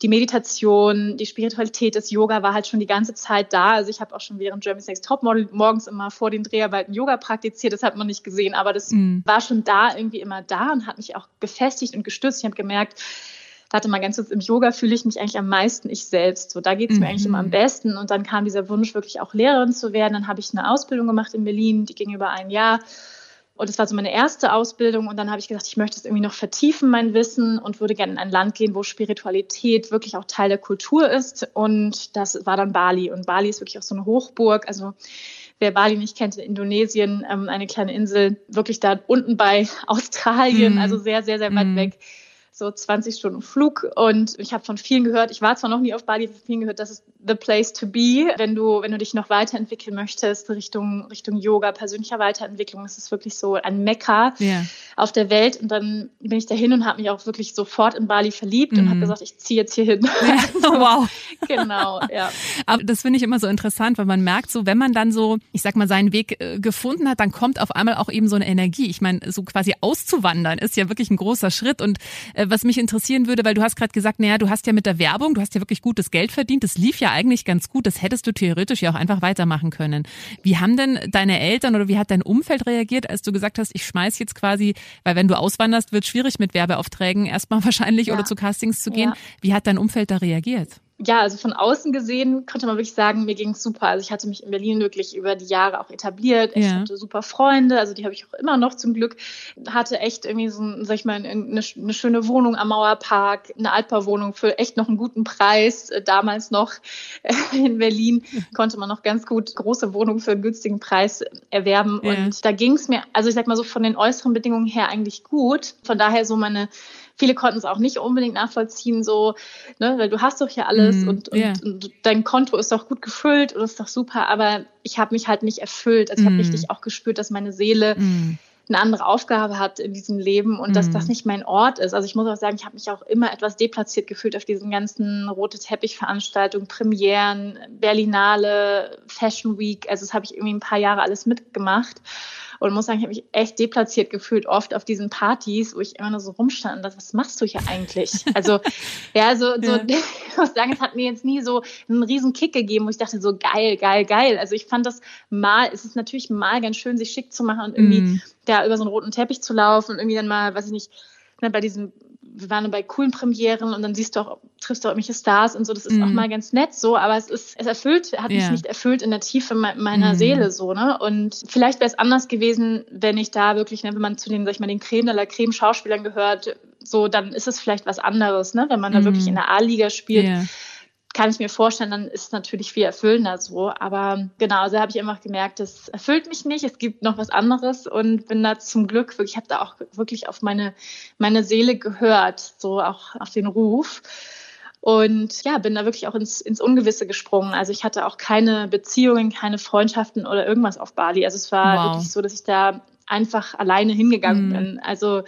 [0.03, 3.71] die Meditation, die Spiritualität, das Yoga war halt schon die ganze Zeit da.
[3.71, 7.15] Also ich habe auch schon während Germany's Next Topmodel morgens immer vor den Dreharbeiten Yoga
[7.15, 7.71] praktiziert.
[7.71, 9.23] Das hat man nicht gesehen, aber das mhm.
[9.25, 12.39] war schon da irgendwie immer da und hat mich auch gefestigt und gestützt.
[12.39, 13.01] Ich habe gemerkt,
[13.69, 16.51] warte mal ganz kurz, im Yoga fühle ich mich eigentlich am meisten ich selbst.
[16.51, 17.51] So, da geht es mir eigentlich immer am mhm.
[17.51, 17.95] besten.
[17.95, 20.13] Und dann kam dieser Wunsch, wirklich auch Lehrerin zu werden.
[20.13, 22.81] Dann habe ich eine Ausbildung gemacht in Berlin, die ging über ein Jahr.
[23.55, 25.07] Und das war so meine erste Ausbildung.
[25.07, 27.93] Und dann habe ich gesagt, ich möchte es irgendwie noch vertiefen, mein Wissen, und würde
[27.93, 31.47] gerne in ein Land gehen, wo Spiritualität wirklich auch Teil der Kultur ist.
[31.53, 33.11] Und das war dann Bali.
[33.11, 34.67] Und Bali ist wirklich auch so eine Hochburg.
[34.67, 34.93] Also
[35.59, 40.75] wer Bali nicht kennt, in Indonesien, ähm, eine kleine Insel, wirklich da unten bei Australien,
[40.75, 40.79] mm.
[40.79, 41.75] also sehr, sehr, sehr weit mm.
[41.75, 41.99] weg
[42.55, 43.87] so 20 Stunden Flug.
[43.95, 46.59] Und ich habe von vielen gehört, ich war zwar noch nie auf Bali, von vielen
[46.61, 50.49] gehört, das ist the place to be, wenn du, wenn du dich noch weiterentwickeln möchtest,
[50.51, 52.85] Richtung, Richtung Yoga, persönlicher Weiterentwicklung.
[52.85, 54.65] Es ist wirklich so ein Mekka yeah.
[54.95, 55.57] auf der Welt.
[55.61, 58.79] Und dann bin ich dahin und habe mich auch wirklich sofort in Bali verliebt mm.
[58.79, 59.01] und habe mhm.
[59.01, 60.01] gesagt, ich ziehe jetzt hier hin.
[60.25, 60.43] Ja.
[60.65, 61.09] Oh, wow.
[61.47, 62.31] genau, ja.
[62.65, 65.37] Aber das finde ich immer so interessant, weil man merkt so, wenn man dann so,
[65.51, 68.35] ich sag mal, seinen Weg äh, gefunden hat, dann kommt auf einmal auch eben so
[68.35, 68.89] eine Energie.
[68.89, 71.97] Ich meine, so quasi auszuwandern ist ja wirklich ein großer Schritt und
[72.33, 74.85] äh, was mich interessieren würde, weil du hast gerade gesagt, naja, du hast ja mit
[74.85, 77.85] der Werbung, du hast ja wirklich gutes Geld verdient, das lief ja eigentlich ganz gut,
[77.85, 80.03] das hättest du theoretisch ja auch einfach weitermachen können.
[80.41, 83.71] Wie haben denn deine Eltern oder wie hat dein Umfeld reagiert, als du gesagt hast,
[83.73, 88.13] ich schmeiß jetzt quasi, weil wenn du auswanderst, wird schwierig mit Werbeaufträgen erstmal wahrscheinlich ja.
[88.13, 89.09] oder zu Castings zu gehen.
[89.09, 89.15] Ja.
[89.41, 90.81] Wie hat dein Umfeld da reagiert?
[91.05, 93.87] Ja, also von außen gesehen konnte man wirklich sagen, mir ging es super.
[93.87, 96.51] Also ich hatte mich in Berlin wirklich über die Jahre auch etabliert.
[96.55, 96.71] Ich ja.
[96.73, 99.17] hatte super Freunde, also die habe ich auch immer noch zum Glück.
[99.67, 104.33] Hatte echt irgendwie so, sag ich mal, eine, eine schöne Wohnung am Mauerpark, eine Altbauwohnung
[104.33, 105.89] für echt noch einen guten Preis.
[105.89, 106.73] Äh, damals noch
[107.53, 108.23] in Berlin
[108.55, 112.01] konnte man noch ganz gut große Wohnungen für einen günstigen Preis erwerben.
[112.03, 112.11] Ja.
[112.11, 114.89] Und da ging es mir, also ich sag mal so von den äußeren Bedingungen her
[114.89, 115.75] eigentlich gut.
[115.83, 116.69] Von daher so meine
[117.15, 119.35] Viele konnten es auch nicht unbedingt nachvollziehen, so,
[119.79, 121.53] ne, weil du hast doch hier alles mm, und, und, yeah.
[121.63, 125.27] und, dein Konto ist doch gut gefüllt und ist doch super, aber ich habe mich
[125.27, 126.09] halt nicht erfüllt.
[126.09, 126.31] Also ich mm.
[126.31, 128.39] habe richtig auch gespürt, dass meine Seele mm.
[128.67, 131.09] eine andere Aufgabe hat in diesem Leben und dass das mhm.
[131.09, 131.93] nicht mein Ort ist.
[131.93, 134.71] Also ich muss auch sagen, ich habe mich auch immer etwas deplatziert gefühlt auf diesen
[134.71, 139.85] ganzen rote Teppich-Veranstaltungen, Premieren, Berlinale, Fashion Week.
[139.87, 142.01] Also das habe ich irgendwie ein paar Jahre alles mitgemacht
[142.63, 145.99] und muss sagen, ich habe mich echt deplatziert gefühlt oft auf diesen Partys, wo ich
[145.99, 148.23] immer nur so rumstand und dachte, was machst du hier eigentlich?
[148.35, 148.61] Also
[149.13, 149.83] ja, so, so ja.
[149.87, 152.97] ich muss sagen, es hat mir jetzt nie so einen riesen Kick gegeben, wo ich
[152.97, 154.37] dachte so geil, geil, geil.
[154.37, 157.65] Also ich fand das mal, es ist natürlich mal ganz schön, sich schick zu machen
[157.65, 158.21] und irgendwie mm.
[158.45, 160.89] da über so einen roten Teppich zu laufen und irgendwie dann mal, weiß ich nicht,
[161.41, 161.91] ne, bei diesem
[162.35, 165.55] wir waren bei coolen Premieren und dann siehst du auch, triffst du auch irgendwelche Stars
[165.55, 166.03] und so, das ist mm.
[166.03, 166.15] auch mhm.
[166.15, 168.41] mal ganz nett so, aber es ist, es erfüllt, hat yeah.
[168.41, 170.15] mich nicht erfüllt in der Tiefe meiner mm.
[170.15, 170.97] Seele so, ne?
[170.99, 174.45] Und vielleicht wäre es anders gewesen, wenn ich da wirklich, ne, wenn man zu den,
[174.45, 177.85] sag ich mal, den Creme de la Creme Schauspielern gehört, so, dann ist es vielleicht
[177.85, 178.65] was anderes, ne?
[178.69, 178.95] Wenn man mm.
[178.95, 180.25] da wirklich in der A-Liga spielt.
[180.25, 180.45] Yeah
[181.13, 183.71] kann ich mir vorstellen, dann ist es natürlich viel erfüllender so.
[183.79, 186.63] Aber genau, also habe ich einfach gemerkt, das erfüllt mich nicht.
[186.63, 189.75] Es gibt noch was anderes und bin da zum Glück wirklich, ich habe da auch
[189.93, 190.73] wirklich auf meine,
[191.19, 194.01] meine Seele gehört, so auch auf den Ruf.
[194.81, 197.53] Und ja, bin da wirklich auch ins, ins Ungewisse gesprungen.
[197.53, 201.23] Also ich hatte auch keine Beziehungen, keine Freundschaften oder irgendwas auf Bali.
[201.23, 201.93] Also es war wow.
[201.93, 204.53] wirklich so, dass ich da einfach alleine hingegangen mm.
[204.53, 204.79] bin.
[204.83, 205.23] Also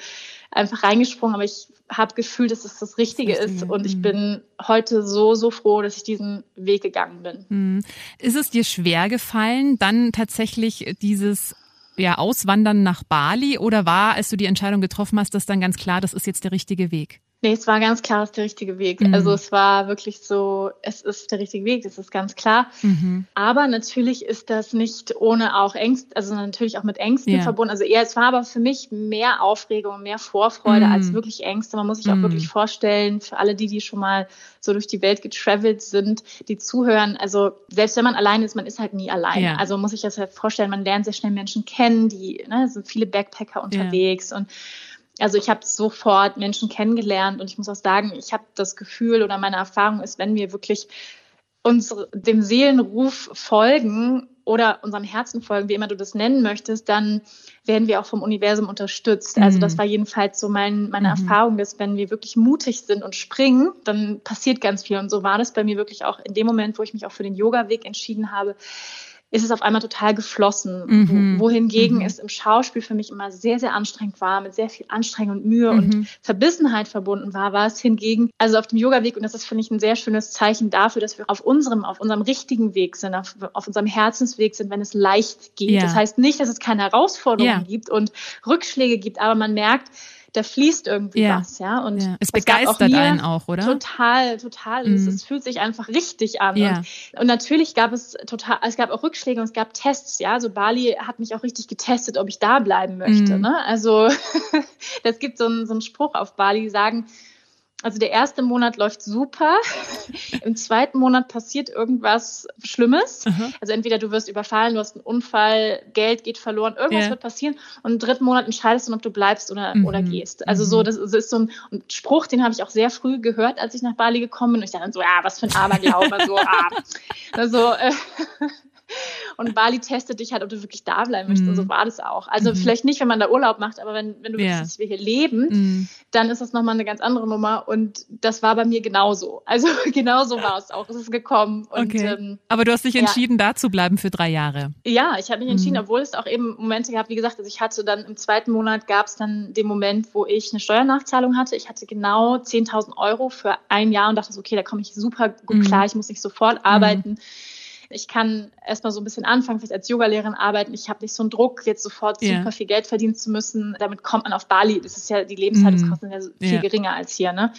[0.52, 4.02] einfach reingesprungen, aber ich habe gefühlt, dass es das Richtige das ist und ich mhm.
[4.02, 7.46] bin heute so, so froh, dass ich diesen Weg gegangen bin.
[7.50, 7.84] Mhm.
[8.20, 11.56] Ist es dir schwer gefallen, dann tatsächlich dieses
[11.98, 15.78] ja, Auswandern nach Bali oder war, als du die Entscheidung getroffen hast, das dann ganz
[15.78, 17.22] klar, das ist jetzt der richtige Weg?
[17.46, 19.02] Nee, es war ganz klar, es ist der richtige Weg.
[19.02, 19.14] Mhm.
[19.14, 22.72] Also es war wirklich so, es ist der richtige Weg, das ist ganz klar.
[22.82, 23.26] Mhm.
[23.36, 27.42] Aber natürlich ist das nicht ohne auch Ängste, also natürlich auch mit Ängsten ja.
[27.44, 27.70] verbunden.
[27.70, 30.92] Also eher, es war aber für mich mehr Aufregung, mehr Vorfreude mhm.
[30.92, 31.78] als wirklich Ängste.
[31.78, 32.24] Man muss sich auch mhm.
[32.24, 34.28] wirklich vorstellen, für alle die, die schon mal
[34.60, 38.66] so durch die Welt getravelt sind, die zuhören, also selbst wenn man allein ist, man
[38.66, 39.44] ist halt nie allein.
[39.44, 39.58] Ja.
[39.58, 42.88] Also muss ich das halt vorstellen, man lernt sehr schnell Menschen kennen, die, ne, sind
[42.88, 44.38] viele Backpacker unterwegs ja.
[44.38, 44.50] und
[45.20, 49.24] also ich habe sofort Menschen kennengelernt und ich muss auch sagen, ich habe das Gefühl
[49.24, 50.88] oder meine Erfahrung ist, wenn wir wirklich
[51.64, 57.22] uns dem Seelenruf folgen oder unserem Herzen folgen, wie immer du das nennen möchtest, dann
[57.66, 59.38] werden wir auch vom Universum unterstützt.
[59.38, 59.44] Mhm.
[59.44, 59.78] Also das mhm.
[59.80, 61.24] war jedenfalls so mein, meine mhm.
[61.24, 64.98] Erfahrung, dass wenn wir wirklich mutig sind und springen, dann passiert ganz viel.
[64.98, 67.12] Und so war das bei mir wirklich auch in dem Moment, wo ich mich auch
[67.12, 68.56] für den Yoga-Weg entschieden habe
[69.32, 70.84] ist es auf einmal total geflossen.
[70.86, 71.40] Mhm.
[71.40, 72.06] Wohingegen mhm.
[72.06, 75.46] es im Schauspiel für mich immer sehr, sehr anstrengend war, mit sehr viel Anstrengung und
[75.46, 75.80] Mühe mhm.
[75.80, 79.62] und Verbissenheit verbunden war, war es hingegen, also auf dem Yoga-Weg, und das ist, finde
[79.62, 83.16] ich, ein sehr schönes Zeichen dafür, dass wir auf unserem, auf unserem richtigen Weg sind,
[83.16, 85.72] auf, auf unserem Herzensweg sind, wenn es leicht geht.
[85.72, 85.82] Ja.
[85.82, 87.68] Das heißt nicht, dass es keine Herausforderungen ja.
[87.68, 88.12] gibt und
[88.46, 89.90] Rückschläge gibt, aber man merkt,
[90.36, 91.40] da fließt irgendwie ja.
[91.40, 91.80] was, ja.
[91.80, 92.18] Und ja.
[92.20, 93.64] es begeistert auch einen auch, oder?
[93.64, 94.88] Total, total.
[94.88, 94.96] Mhm.
[94.96, 96.58] Es, es, fühlt sich einfach richtig an.
[96.58, 96.78] Ja.
[97.14, 100.34] Und, und, natürlich gab es total, es gab auch Rückschläge und es gab Tests, ja.
[100.34, 103.36] Also Bali hat mich auch richtig getestet, ob ich da bleiben möchte.
[103.36, 103.42] Mhm.
[103.42, 103.66] Ne?
[103.66, 104.10] Also
[105.04, 107.06] das gibt so einen, so einen Spruch auf Bali, die sagen,
[107.84, 109.58] also der erste Monat läuft super.
[110.44, 113.26] Im zweiten Monat passiert irgendwas Schlimmes.
[113.26, 113.54] Mhm.
[113.62, 117.10] Also entweder du wirst überfallen, du hast einen Unfall, Geld geht verloren, irgendwas ja.
[117.12, 117.60] wird passieren.
[117.84, 119.86] Und im dritten Monat entscheidest du, ob du bleibst oder, mhm.
[119.86, 120.48] oder gehst.
[120.48, 120.84] Also so, mhm.
[120.86, 123.82] das, ist so ein, ein Spruch, den habe ich auch sehr früh gehört, als ich
[123.82, 124.62] nach Bali gekommen bin.
[124.62, 126.18] Und ich dachte so, ja, was für ein Aberglaube.
[126.26, 126.70] so, ah.
[127.34, 127.92] Also, äh,
[129.38, 131.44] und Bali testet dich halt, ob du wirklich da bleiben möchtest.
[131.44, 131.50] Mhm.
[131.50, 131.70] Und so mhm.
[131.70, 132.28] war das auch.
[132.28, 132.56] Also mhm.
[132.56, 134.60] vielleicht nicht, wenn man da Urlaub macht, aber wenn, wenn du yeah.
[134.60, 135.88] willst, dass wir hier leben, mhm.
[136.12, 137.68] dann ist das nochmal eine ganz andere Nummer.
[137.68, 139.42] Und das war bei mir genauso.
[139.46, 140.88] Also genauso war es auch.
[140.90, 141.68] Es ist gekommen.
[141.70, 142.16] Und, okay.
[142.18, 143.50] Ähm, aber du hast dich entschieden, ja.
[143.50, 144.72] da zu bleiben für drei Jahre.
[144.86, 145.82] Ja, ich habe mich entschieden, mhm.
[145.82, 148.88] obwohl es auch eben Momente gab, wie gesagt, also ich hatte dann im zweiten Monat
[148.88, 151.56] gab es dann den Moment, wo ich eine Steuernachzahlung hatte.
[151.56, 154.94] Ich hatte genau 10.000 Euro für ein Jahr und dachte so, okay, da komme ich
[154.94, 155.64] super gut mhm.
[155.64, 157.18] klar, ich muss nicht sofort arbeiten.
[157.96, 160.74] Ich kann erstmal so ein bisschen anfangen, vielleicht als Yogalehrerin arbeiten.
[160.74, 162.40] Ich habe nicht so einen Druck, jetzt sofort yeah.
[162.40, 163.76] super viel Geld verdienen zu müssen.
[163.80, 164.82] Damit kommt man auf Bali.
[164.82, 166.12] Das ist ja, die Lebenshaltungskosten mm.
[166.12, 166.62] sind ja viel yeah.
[166.62, 167.54] geringer als hier, ne?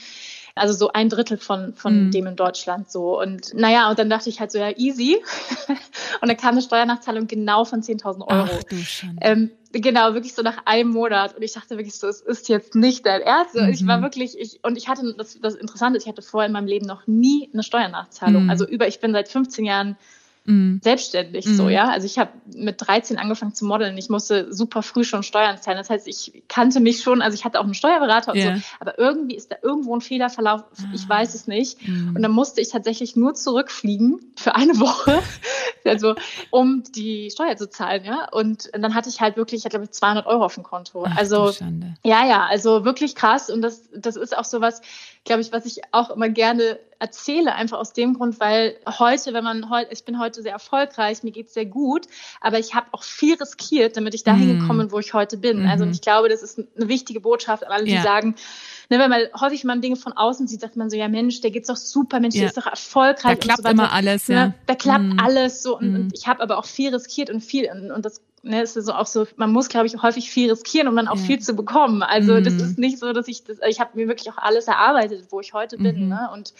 [0.54, 2.10] Also so ein Drittel von, von mm.
[2.10, 3.20] dem in Deutschland so.
[3.20, 5.22] Und naja, und dann dachte ich halt so, ja, easy.
[6.20, 8.48] und dann kam eine Steuernachzahlung genau von 10.000 Euro.
[8.58, 8.76] Ach, du
[9.20, 11.36] ähm, genau, wirklich so nach einem Monat.
[11.36, 13.54] Und ich dachte wirklich so, es ist jetzt nicht dein Ernst.
[13.54, 13.68] Mhm.
[13.68, 14.02] Ich war mhm.
[14.02, 16.86] wirklich, ich, und ich hatte, das, das Interessante ist, ich hatte vorher in meinem Leben
[16.86, 18.44] noch nie eine Steuernachzahlung.
[18.44, 18.50] Mhm.
[18.50, 19.96] Also über, ich bin seit 15 Jahren
[20.46, 20.80] mhm.
[20.82, 21.56] selbstständig mhm.
[21.56, 21.88] so, ja.
[21.88, 23.96] Also ich habe mit 13 angefangen zu modeln.
[23.98, 25.78] Ich musste super früh schon Steuern zahlen.
[25.78, 28.56] Das heißt, ich kannte mich schon, also ich hatte auch einen Steuerberater und yeah.
[28.56, 31.08] so, aber irgendwie ist da irgendwo ein Fehlerverlauf, ich ah.
[31.08, 31.86] weiß es nicht.
[31.86, 32.14] Mhm.
[32.16, 35.22] Und dann musste ich tatsächlich nur zurückfliegen für eine Woche,
[35.84, 36.14] also
[36.50, 38.28] um die Steuer zu zahlen, ja.
[38.30, 41.04] Und dann hatte ich halt wirklich, ich hatte glaube ich 200 Euro auf dem Konto.
[41.06, 41.52] Ach, also
[42.04, 43.50] ja, ja, also wirklich krass.
[43.50, 44.80] Und das, das ist auch sowas,
[45.24, 49.44] glaube ich, was ich auch immer gerne erzähle, einfach aus dem Grund, weil heute, wenn
[49.44, 52.06] man heute, ich bin heute sehr erfolgreich, mir geht's sehr gut,
[52.40, 54.60] aber ich habe auch viel riskiert, damit ich dahin mm.
[54.60, 55.64] gekommen bin, wo ich heute bin.
[55.64, 55.68] Mm.
[55.68, 55.92] Also mhm.
[55.92, 58.02] ich glaube, das ist eine wichtige Botschaft an alle, die ja.
[58.02, 58.34] sagen,
[58.90, 61.50] ne, wenn man häufig man Dinge von außen sieht, sagt man so, ja Mensch, der
[61.50, 62.40] geht's doch super, Mensch, ja.
[62.40, 63.38] der ist doch erfolgreich.
[63.38, 64.46] Da klappt so immer alles, ja.
[64.46, 64.54] Ne?
[64.66, 65.20] Da klappt mm.
[65.20, 68.20] alles so und, und ich habe aber auch viel riskiert und viel und, und das
[68.46, 71.22] ne, ist auch so, man muss, glaube ich, häufig viel riskieren, um dann auch ja.
[71.22, 72.02] viel zu bekommen.
[72.02, 72.44] Also mhm.
[72.44, 75.40] das ist nicht so, dass ich das, ich habe mir wirklich auch alles erarbeitet, wo
[75.40, 76.04] ich heute bin.
[76.04, 76.08] Mhm.
[76.08, 76.30] Ne?
[76.32, 76.54] Und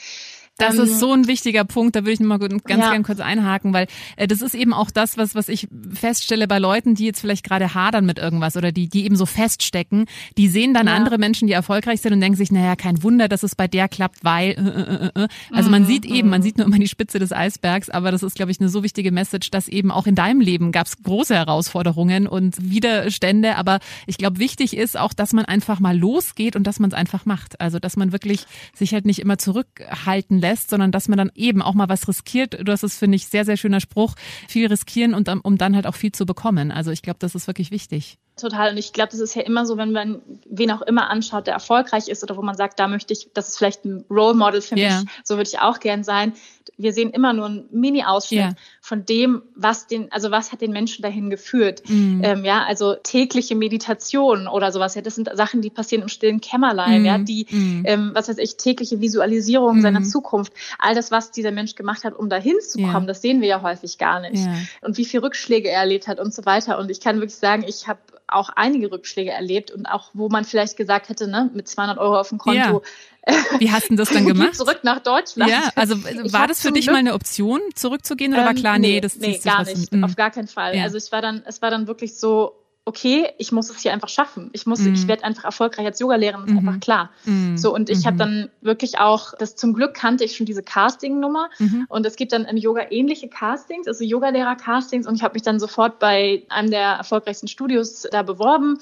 [0.58, 2.90] das ist so ein wichtiger Punkt, da würde ich noch mal ganz ja.
[2.90, 6.58] gern kurz einhaken, weil äh, das ist eben auch das, was, was ich feststelle bei
[6.58, 10.06] Leuten, die jetzt vielleicht gerade hadern mit irgendwas oder die, die eben so feststecken,
[10.38, 10.94] die sehen dann ja.
[10.94, 13.88] andere Menschen, die erfolgreich sind und denken sich, naja, kein Wunder, dass es bei der
[13.88, 15.24] klappt, weil, äh, äh, äh.
[15.24, 15.28] äh.
[15.52, 15.86] also man mhm.
[15.86, 16.44] sieht eben, man mhm.
[16.44, 19.12] sieht nur immer die Spitze des Eisbergs, aber das ist, glaube ich, eine so wichtige
[19.12, 24.16] Message, dass eben auch in deinem Leben gab es große Herausforderungen und Widerstände, aber ich
[24.16, 27.60] glaube, wichtig ist auch, dass man einfach mal losgeht und dass man es einfach macht.
[27.60, 31.32] Also, dass man wirklich sich halt nicht immer zurückhalten lässt lässt, sondern dass man dann
[31.34, 32.58] eben auch mal was riskiert.
[32.66, 34.14] Das ist, finde ich, sehr, sehr schöner Spruch.
[34.48, 36.70] Viel riskieren und um dann halt auch viel zu bekommen.
[36.70, 38.18] Also ich glaube, das ist wirklich wichtig.
[38.38, 38.72] Total.
[38.72, 41.54] Und ich glaube, das ist ja immer so, wenn man wen auch immer anschaut, der
[41.54, 44.60] erfolgreich ist oder wo man sagt, da möchte ich, das ist vielleicht ein Role Model
[44.60, 45.00] für yeah.
[45.00, 46.34] mich, so würde ich auch gern sein.
[46.76, 48.54] Wir sehen immer nur einen Mini-Ausschnitt yeah.
[48.82, 51.82] von dem, was den, also was hat den Menschen dahin geführt.
[51.88, 52.22] Mm.
[52.22, 54.94] Ähm, ja, also tägliche Meditation oder sowas.
[54.94, 57.06] Ja, das sind Sachen, die passieren im stillen Kämmerlein, mm.
[57.06, 57.82] ja, die, mm.
[57.86, 60.04] ähm, was weiß ich, tägliche Visualisierung seiner mm.
[60.04, 60.52] Zukunft.
[60.78, 63.06] All das, was dieser Mensch gemacht hat, um dahin zu kommen, yeah.
[63.06, 64.46] das sehen wir ja häufig gar nicht.
[64.82, 66.78] Und wie viel Rückschläge er erlebt hat und so weiter.
[66.78, 70.44] Und ich kann wirklich sagen, ich habe auch einige Rückschläge erlebt und auch, wo man
[70.44, 72.82] vielleicht gesagt hätte, ne, mit 200 Euro auf dem Konto.
[73.26, 73.34] Ja.
[73.58, 74.54] Wie hast du das dann gemacht?
[74.54, 75.50] Zurück nach Deutschland.
[75.50, 78.54] Ja, also ich war das für dich Glück, mal eine Option, zurückzugehen oder ähm, war
[78.54, 80.04] klar, nee, nee das nee, gar nicht, mhm.
[80.04, 80.76] auf gar keinen Fall.
[80.76, 80.84] Ja.
[80.84, 82.54] Also es war dann, es war dann wirklich so,
[82.86, 84.48] okay, ich muss es hier einfach schaffen.
[84.52, 84.94] Ich muss, mhm.
[84.94, 86.58] ich werde einfach erfolgreich als Yogalehrerin, ist mhm.
[86.58, 87.10] einfach klar.
[87.24, 87.58] Mhm.
[87.58, 88.06] So und ich mhm.
[88.06, 91.86] habe dann wirklich auch, das zum Glück kannte ich schon diese Casting-Nummer mhm.
[91.88, 95.58] und es gibt dann im Yoga ähnliche Castings, also Yogalehrer-Castings und ich habe mich dann
[95.58, 98.78] sofort bei einem der erfolgreichsten Studios da beworben.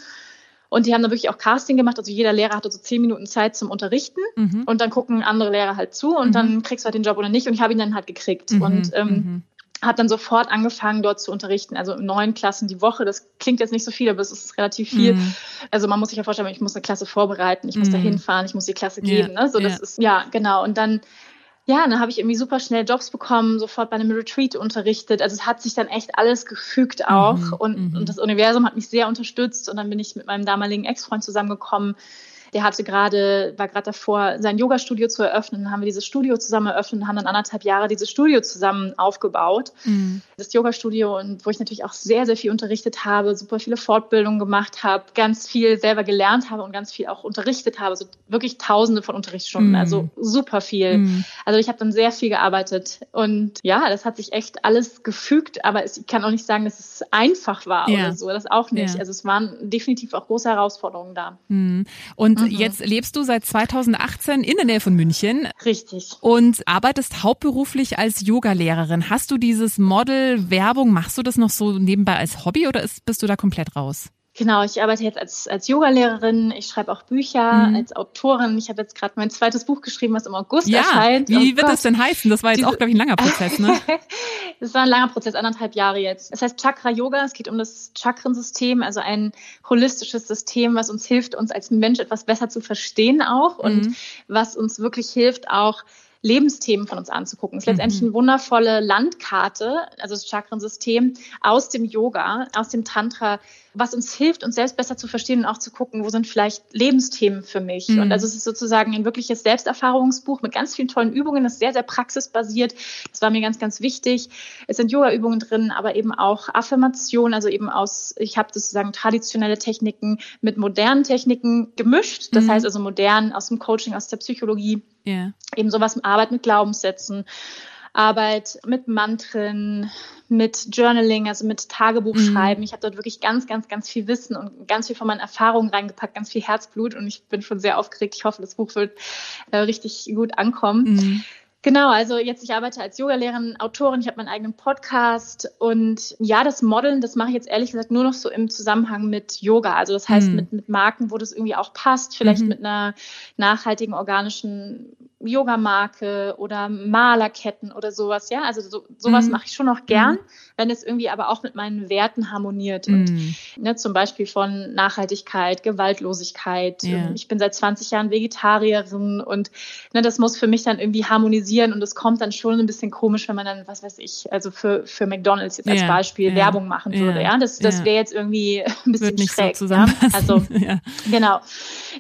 [0.71, 1.99] Und die haben dann wirklich auch Casting gemacht.
[1.99, 4.21] Also jeder Lehrer hatte so zehn Minuten Zeit zum Unterrichten.
[4.35, 4.65] Mhm.
[4.67, 7.29] Und dann gucken andere Lehrer halt zu und dann kriegst du halt den Job oder
[7.29, 7.47] nicht.
[7.47, 8.51] Und ich habe ihn dann halt gekriegt.
[8.51, 9.45] Und ähm,
[9.85, 13.05] habe dann sofort angefangen, dort zu unterrichten, also in neun Klassen die Woche.
[13.05, 15.15] Das klingt jetzt nicht so viel, aber es ist relativ viel.
[15.15, 15.35] Mm.
[15.71, 17.93] Also man muss sich ja vorstellen, ich muss eine Klasse vorbereiten, ich muss mm.
[17.93, 19.33] da hinfahren, ich muss die Klasse geben.
[19.33, 19.43] Yeah.
[19.43, 19.51] Ne?
[19.51, 19.83] So, das yeah.
[19.83, 20.65] ist, ja, genau.
[20.65, 21.01] Und dann,
[21.67, 25.23] ja, dann habe ich irgendwie super schnell Jobs bekommen, sofort bei einem Retreat unterrichtet.
[25.23, 27.37] Also es hat sich dann echt alles gefügt auch.
[27.37, 27.97] Mm und, -hmm.
[27.99, 29.69] und das Universum hat mich sehr unterstützt.
[29.69, 31.97] Und dann bin ich mit meinem damaligen Ex-Freund zusammengekommen
[32.55, 35.65] der hatte gerade, war gerade davor, sein Yoga-Studio zu eröffnen.
[35.65, 38.95] Dann haben wir dieses Studio zusammen eröffnet und haben dann anderthalb Jahre dieses Studio zusammen
[38.97, 39.73] aufgebaut.
[39.85, 40.23] Mhm.
[40.37, 44.39] Das Yoga-Studio und wo ich natürlich auch sehr, sehr viel unterrichtet habe, super viele Fortbildungen
[44.39, 47.91] gemacht habe, ganz viel selber gelernt habe und ganz viel auch unterrichtet habe.
[47.91, 49.77] Also wirklich tausende von Unterrichtsstunden, mhm.
[49.77, 50.99] also super viel.
[50.99, 51.25] Mhm.
[51.45, 55.65] Also ich habe dann sehr viel gearbeitet und ja, das hat sich echt alles gefügt,
[55.65, 57.99] aber ich kann auch nicht sagen, dass es einfach war ja.
[57.99, 58.95] oder so, das auch nicht.
[58.95, 59.01] Ja.
[59.01, 61.37] Also es waren definitiv auch große Herausforderungen da.
[61.49, 61.85] Mhm.
[62.15, 62.57] Und Mhm.
[62.57, 65.49] Jetzt lebst du seit 2018 in der Nähe von München.
[65.65, 66.13] Richtig.
[66.21, 69.11] Und arbeitest hauptberuflich als Yogalehrerin.
[69.11, 73.05] Hast du dieses Model Werbung, machst du das noch so nebenbei als Hobby oder ist,
[73.05, 74.09] bist du da komplett raus?
[74.37, 77.77] Genau, ich arbeite jetzt als, als Yogalehrerin, ich schreibe auch Bücher mhm.
[77.77, 78.59] als Autorin.
[78.59, 81.29] Ich habe jetzt gerade mein zweites Buch geschrieben, was im August ja, erscheint.
[81.29, 81.71] Wie oh wird Gott.
[81.71, 82.29] das denn heißen?
[82.29, 83.79] Das war jetzt Diese, auch, glaube ich, ein langer Prozess, ne?
[84.61, 86.33] das war ein langer Prozess, anderthalb Jahre jetzt.
[86.33, 89.31] Es heißt Chakra Yoga, es geht um das Chakrensystem, also ein
[89.71, 93.65] holistisches System, was uns hilft, uns als Mensch etwas besser zu verstehen auch mhm.
[93.65, 95.85] und was uns wirklich hilft, auch
[96.25, 97.59] Lebensthemen von uns anzugucken.
[97.59, 98.09] Es ist letztendlich mhm.
[98.09, 103.41] eine wundervolle Landkarte, also das Chakrensystem aus dem Yoga, aus dem Tantra,
[103.75, 106.63] was uns hilft, uns selbst besser zu verstehen und auch zu gucken, wo sind vielleicht
[106.73, 107.89] Lebensthemen für mich.
[107.89, 108.01] Mhm.
[108.01, 111.45] Und also es ist sozusagen ein wirkliches Selbsterfahrungsbuch mit ganz vielen tollen Übungen.
[111.45, 112.75] Das ist sehr, sehr praxisbasiert.
[113.11, 114.31] Das war mir ganz, ganz wichtig.
[114.67, 119.59] Es sind Yoga-Übungen drin, aber eben auch Affirmationen, also eben aus, ich habe sozusagen traditionelle
[119.59, 122.29] Techniken mit modernen Techniken gemischt.
[122.33, 122.51] Das mhm.
[122.53, 124.83] heißt also modern aus dem Coaching, aus der Psychologie.
[125.07, 125.33] Yeah.
[125.57, 127.25] Eben sowas, Arbeit mit Glaubenssätzen,
[127.93, 129.91] Arbeit mit Mantren,
[130.29, 132.61] mit Journaling, also mit Tagebuchschreiben.
[132.61, 132.65] Mhm.
[132.65, 135.71] Ich habe dort wirklich ganz, ganz, ganz viel Wissen und ganz viel von meinen Erfahrungen
[135.71, 138.15] reingepackt, ganz viel Herzblut und ich bin schon sehr aufgeregt.
[138.17, 138.99] Ich hoffe, das Buch wird
[139.53, 140.95] äh, richtig gut ankommen.
[140.95, 141.25] Mhm.
[141.65, 146.45] Genau, also jetzt ich arbeite als Yogalehrerin, Autorin, ich habe meinen eigenen Podcast und ja,
[146.45, 149.75] das Modeln, das mache ich jetzt ehrlich gesagt nur noch so im Zusammenhang mit Yoga.
[149.75, 150.37] Also das heißt mhm.
[150.37, 152.49] mit, mit Marken, wo das irgendwie auch passt, vielleicht mhm.
[152.49, 152.95] mit einer
[153.39, 154.95] nachhaltigen organischen
[155.27, 158.43] Yogamarke oder Malerketten oder sowas, ja.
[158.43, 159.33] Also so, sowas mhm.
[159.33, 160.19] mache ich schon noch gern, mhm.
[160.57, 162.89] wenn es irgendwie aber auch mit meinen Werten harmoniert.
[162.89, 162.95] Mhm.
[162.95, 166.83] Und ne, zum Beispiel von Nachhaltigkeit, Gewaltlosigkeit.
[166.83, 167.11] Ja.
[167.15, 169.51] Ich bin seit 20 Jahren Vegetarierin und
[169.93, 172.91] ne, das muss für mich dann irgendwie harmonisieren und es kommt dann schon ein bisschen
[172.91, 175.87] komisch, wenn man dann, was weiß ich, also für, für McDonalds jetzt als ja.
[175.87, 176.37] Beispiel ja.
[176.37, 177.23] Werbung machen würde.
[177.23, 179.57] Ja, das, das wäre jetzt irgendwie ein bisschen schräg.
[179.57, 179.67] So
[180.13, 180.43] Also
[181.11, 181.41] genau.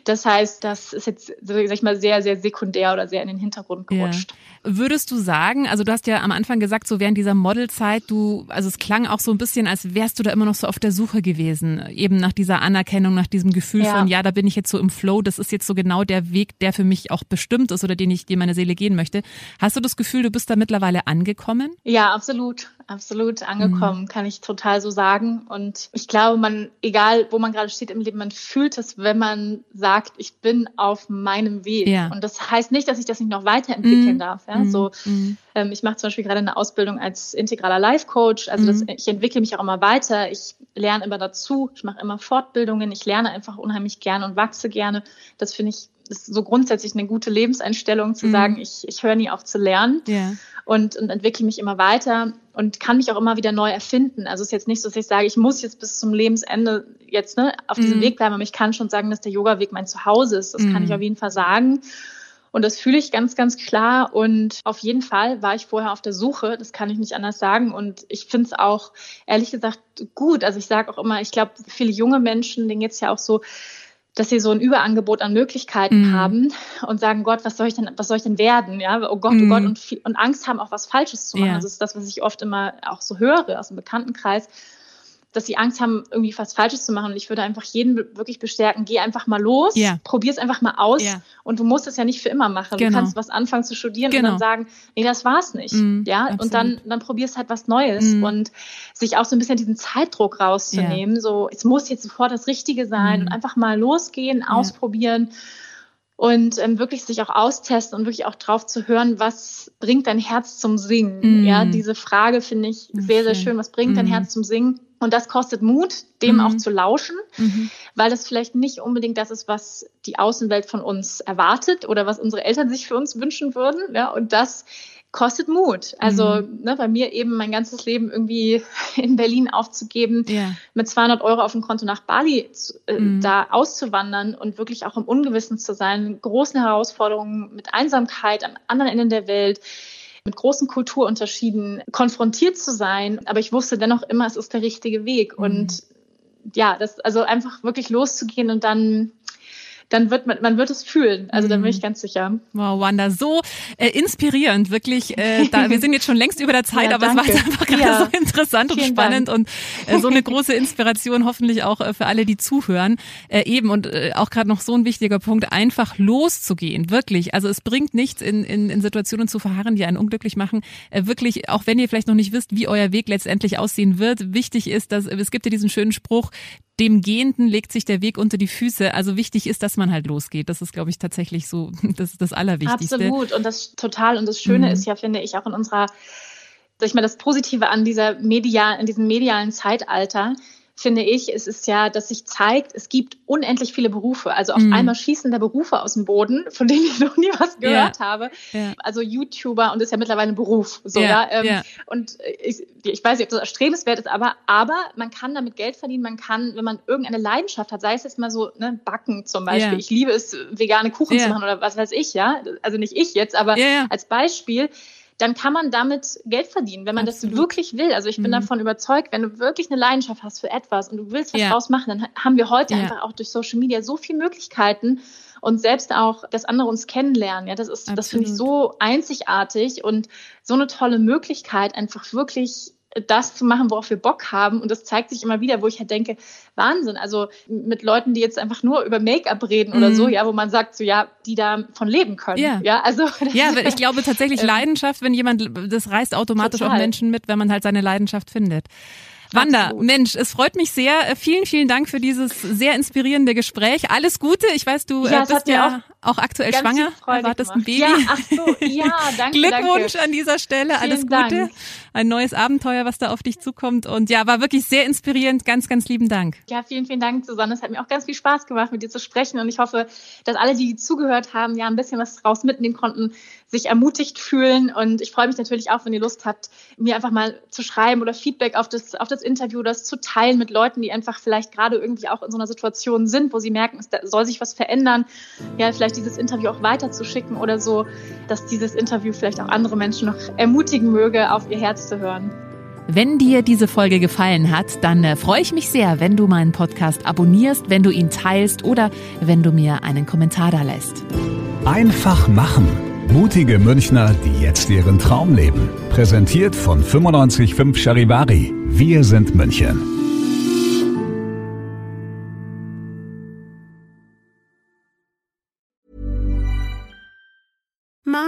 [0.04, 3.38] Das heißt, das ist jetzt, sag ich mal, sehr, sehr sekundär oder sehr in den
[3.38, 4.33] Hintergrund gerutscht.
[4.64, 4.77] Ja.
[4.77, 8.46] Würdest du sagen, also du hast ja am Anfang gesagt, so während dieser Modelzeit, du,
[8.48, 10.79] also es klang auch so ein bisschen, als wärst du da immer noch so auf
[10.79, 13.98] der Suche gewesen, eben nach dieser Anerkennung, nach diesem Gefühl ja.
[13.98, 16.33] von, ja, da bin ich jetzt so im Flow, das ist jetzt so genau der
[16.33, 19.22] Weg, der für mich auch bestimmt ist oder den ich, dir meine Seele gehen möchte.
[19.61, 21.70] Hast du das Gefühl, du bist da mittlerweile angekommen?
[21.85, 24.08] Ja, absolut absolut angekommen, mhm.
[24.08, 25.46] kann ich total so sagen.
[25.48, 29.18] Und ich glaube, man, egal wo man gerade steht im Leben, man fühlt es, wenn
[29.18, 31.88] man sagt, ich bin auf meinem Weg.
[31.88, 32.10] Ja.
[32.12, 34.18] Und das heißt nicht, dass ich das nicht noch weiterentwickeln mhm.
[34.18, 34.46] darf.
[34.46, 34.58] Ja?
[34.58, 34.70] Mhm.
[34.70, 35.36] So, mhm.
[35.54, 38.48] ähm, ich mache zum Beispiel gerade eine Ausbildung als integraler Life Coach.
[38.48, 38.88] Also das, mhm.
[38.88, 40.30] ich entwickle mich auch immer weiter.
[40.30, 41.70] Ich lerne immer dazu.
[41.74, 42.92] Ich mache immer Fortbildungen.
[42.92, 45.02] Ich lerne einfach unheimlich gerne und wachse gerne.
[45.38, 48.32] Das finde ich ist so grundsätzlich eine gute Lebenseinstellung zu mhm.
[48.32, 50.02] sagen, ich, ich höre nie auf zu lernen.
[50.08, 50.32] Yeah
[50.64, 54.26] und, und entwickle mich immer weiter und kann mich auch immer wieder neu erfinden.
[54.26, 56.86] Also es ist jetzt nicht so, dass ich sage, ich muss jetzt bis zum Lebensende
[57.06, 58.02] jetzt ne, auf diesem mm.
[58.02, 60.54] Weg bleiben, aber ich kann schon sagen, dass der Yoga-Weg mein Zuhause ist.
[60.54, 60.72] Das mm.
[60.72, 60.94] kann ich mhm.
[60.94, 61.80] auf jeden Fall sagen.
[62.50, 64.14] Und das fühle ich ganz, ganz klar.
[64.14, 66.56] Und auf jeden Fall war ich vorher auf der Suche.
[66.56, 67.72] Das kann ich nicht anders sagen.
[67.72, 68.92] Und ich finde es auch,
[69.26, 69.80] ehrlich gesagt,
[70.14, 70.44] gut.
[70.44, 73.42] Also ich sage auch immer, ich glaube, viele junge Menschen, denen jetzt ja auch so,
[74.14, 76.12] dass sie so ein Überangebot an Möglichkeiten mm.
[76.12, 76.53] haben
[76.87, 78.81] und sagen, Gott, was soll ich denn, was soll ich denn werden?
[78.81, 79.44] Ja, oh Gott, mm.
[79.44, 79.68] oh Gott, mhm.
[79.68, 81.50] und, und Angst haben, auch was Falsches zu machen.
[81.50, 81.55] Ja.
[81.57, 84.48] Das ist das, was ich oft immer auch so höre aus dem Bekanntenkreis
[85.34, 87.10] dass sie Angst haben, irgendwie was Falsches zu machen.
[87.10, 89.98] Und ich würde einfach jeden wirklich bestärken, geh einfach mal los, yeah.
[90.04, 91.02] probier es einfach mal aus.
[91.02, 91.20] Yeah.
[91.42, 92.78] Und du musst es ja nicht für immer machen.
[92.78, 92.90] Genau.
[92.90, 94.32] Du kannst was anfangen zu studieren genau.
[94.32, 95.74] und dann sagen, nee, das war's nicht.
[95.74, 96.42] Mm, ja, absolut.
[96.42, 98.22] und dann, dann probierst halt was Neues mm.
[98.22, 98.52] und
[98.94, 101.16] sich auch so ein bisschen diesen Zeitdruck rauszunehmen.
[101.16, 101.22] Yeah.
[101.22, 103.22] So, es muss jetzt sofort das Richtige sein mm.
[103.22, 105.30] und einfach mal losgehen, ausprobieren
[106.16, 110.18] und ähm, wirklich sich auch austesten und wirklich auch drauf zu hören, was bringt dein
[110.18, 111.42] Herz zum Singen?
[111.42, 111.44] Mm.
[111.44, 113.56] Ja, diese Frage finde ich sehr, sehr schön.
[113.56, 113.96] Was bringt mm.
[113.96, 114.78] dein Herz zum Singen?
[115.04, 116.40] Und das kostet Mut, dem mhm.
[116.40, 117.70] auch zu lauschen, mhm.
[117.94, 122.18] weil das vielleicht nicht unbedingt das ist, was die Außenwelt von uns erwartet oder was
[122.18, 123.94] unsere Eltern sich für uns wünschen würden.
[123.94, 124.64] Ja, und das
[125.14, 125.94] kostet Mut.
[125.98, 126.64] Also mhm.
[126.64, 128.62] ne, bei mir eben mein ganzes Leben irgendwie
[128.96, 130.56] in Berlin aufzugeben, yeah.
[130.74, 132.50] mit 200 Euro auf dem Konto nach Bali
[132.86, 133.20] äh, mhm.
[133.20, 138.90] da auszuwandern und wirklich auch im Ungewissen zu sein, großen Herausforderungen mit Einsamkeit am anderen
[138.90, 139.60] Ende der Welt
[140.24, 143.20] mit großen Kulturunterschieden konfrontiert zu sein.
[143.26, 145.38] Aber ich wusste dennoch immer, es ist der richtige Weg.
[145.38, 145.44] Mhm.
[145.44, 145.82] Und
[146.54, 149.12] ja, das, also einfach wirklich loszugehen und dann
[149.88, 151.28] dann wird man, man wird es fühlen.
[151.30, 151.82] Also da bin ich mhm.
[151.82, 152.38] ganz sicher.
[152.52, 153.42] Wow, Wanda, so
[153.76, 155.16] äh, inspirierend, wirklich.
[155.18, 157.66] Äh, da, wir sind jetzt schon längst über der Zeit, ja, aber es war einfach
[157.66, 157.98] gerade ja.
[157.98, 159.38] so interessant und Vielen spannend Dank.
[159.38, 159.48] und
[159.86, 162.96] äh, so eine große Inspiration hoffentlich auch äh, für alle, die zuhören.
[163.28, 167.34] Äh, eben und äh, auch gerade noch so ein wichtiger Punkt, einfach loszugehen, wirklich.
[167.34, 170.62] Also es bringt nichts, in, in, in Situationen zu verharren, die einen unglücklich machen.
[170.90, 174.34] Äh, wirklich, auch wenn ihr vielleicht noch nicht wisst, wie euer Weg letztendlich aussehen wird,
[174.34, 176.30] wichtig ist, dass es gibt ja diesen schönen Spruch,
[176.80, 178.94] dem Gehenden legt sich der Weg unter die Füße.
[178.94, 180.48] Also wichtig ist, dass man halt losgeht.
[180.48, 182.96] Das ist, glaube ich, tatsächlich so das, das Allerwichtigste.
[182.96, 183.32] Absolut.
[183.32, 184.18] Und das total.
[184.18, 184.72] Und das Schöne mhm.
[184.72, 185.87] ist ja, finde ich, auch in unserer,
[186.78, 190.34] sag ich mal, das Positive an dieser Media, in diesem medialen Zeitalter,
[190.76, 194.34] finde ich, es ist ja, dass sich zeigt, es gibt unendlich viele Berufe.
[194.34, 194.72] Also auf mm.
[194.72, 198.06] einmal schießen da Berufe aus dem Boden, von denen ich noch nie was gehört yeah.
[198.06, 198.30] habe.
[198.52, 198.74] Yeah.
[198.78, 200.80] Also YouTuber und das ist ja mittlerweile ein Beruf.
[200.84, 201.28] So, ja?
[201.30, 205.54] Ähm, Und ich, ich weiß nicht, ob das erstrebenswert ist, aber, aber man kann damit
[205.54, 206.02] Geld verdienen.
[206.02, 209.44] Man kann, wenn man irgendeine Leidenschaft hat, sei es jetzt mal so, ne, Backen zum
[209.44, 209.78] Beispiel.
[209.78, 212.42] Ich liebe es, vegane Kuchen zu machen oder was weiß ich, ja.
[212.62, 213.56] Also nicht ich jetzt, aber
[213.88, 214.70] als Beispiel
[215.18, 217.33] dann kann man damit Geld verdienen, wenn man Absolut.
[217.33, 217.92] das wirklich will.
[217.92, 218.33] Also ich bin mhm.
[218.33, 221.50] davon überzeugt, wenn du wirklich eine Leidenschaft hast für etwas und du willst was ja.
[221.50, 222.81] draus machen, dann haben wir heute ja.
[222.81, 225.00] einfach auch durch Social Media so viele Möglichkeiten
[225.40, 227.48] und selbst auch, dass andere uns kennenlernen.
[227.48, 227.98] Ja, das ist, Absolut.
[227.98, 230.09] das finde ich so einzigartig und
[230.42, 232.73] so eine tolle Möglichkeit, einfach wirklich
[233.07, 234.61] das zu machen, worauf wir Bock haben.
[234.61, 236.16] Und das zeigt sich immer wieder, wo ich halt denke,
[236.54, 236.96] Wahnsinn.
[236.96, 239.76] Also mit Leuten, die jetzt einfach nur über Make-up reden mm.
[239.76, 240.12] oder so, mhm.
[240.12, 242.38] ja, wo man sagt, so ja, die da von leben können.
[242.38, 243.04] Ja, ja also.
[243.33, 246.76] Ja, ich glaube tatsächlich ähm, Leidenschaft, wenn jemand, das reißt automatisch total.
[246.76, 248.66] auch Menschen mit, wenn man halt seine Leidenschaft findet.
[249.34, 249.84] Wanda, Absolut.
[249.84, 251.16] Mensch, es freut mich sehr.
[251.16, 253.90] Vielen, vielen Dank für dieses sehr inspirierende Gespräch.
[253.90, 254.46] Alles Gute.
[254.54, 257.80] Ich weiß, du ja, äh, bist ja auch aktuell Ganz schwanger, erwartest ein Baby.
[257.80, 259.38] Ja, ach so, ja, danke.
[259.38, 260.02] Glückwunsch danke.
[260.02, 261.10] an dieser Stelle, Vielen alles Gute.
[261.10, 261.50] Dank.
[261.92, 263.86] Ein neues Abenteuer, was da auf dich zukommt.
[263.86, 265.44] Und ja, war wirklich sehr inspirierend.
[265.44, 266.36] Ganz, ganz lieben Dank.
[266.48, 267.54] Ja, vielen, vielen Dank, Susanne.
[267.54, 269.38] Es hat mir auch ganz viel Spaß gemacht, mit dir zu sprechen.
[269.38, 269.87] Und ich hoffe,
[270.24, 273.12] dass alle, die zugehört haben, ja ein bisschen was draus mitnehmen konnten,
[273.55, 274.73] sich ermutigt fühlen.
[274.75, 278.02] Und ich freue mich natürlich auch, wenn ihr Lust habt, mir einfach mal zu schreiben
[278.02, 281.52] oder Feedback auf das, auf das Interview, das zu teilen mit Leuten, die einfach vielleicht
[281.52, 284.52] gerade irgendwie auch in so einer Situation sind, wo sie merken, es soll sich was
[284.52, 285.07] verändern.
[285.57, 287.87] Ja, vielleicht dieses Interview auch weiterzuschicken oder so,
[288.29, 292.31] dass dieses Interview vielleicht auch andere Menschen noch ermutigen möge, auf ihr Herz zu hören.
[292.87, 296.52] Wenn dir diese Folge gefallen hat, dann äh, freue ich mich sehr, wenn du meinen
[296.52, 298.90] Podcast abonnierst, wenn du ihn teilst oder
[299.21, 301.02] wenn du mir einen Kommentar da lässt.
[301.65, 302.93] Einfach machen.
[303.13, 305.69] Mutige Münchner, die jetzt ihren Traum leben.
[305.90, 308.52] Präsentiert von 955 Charivari.
[308.67, 310.04] Wir sind München.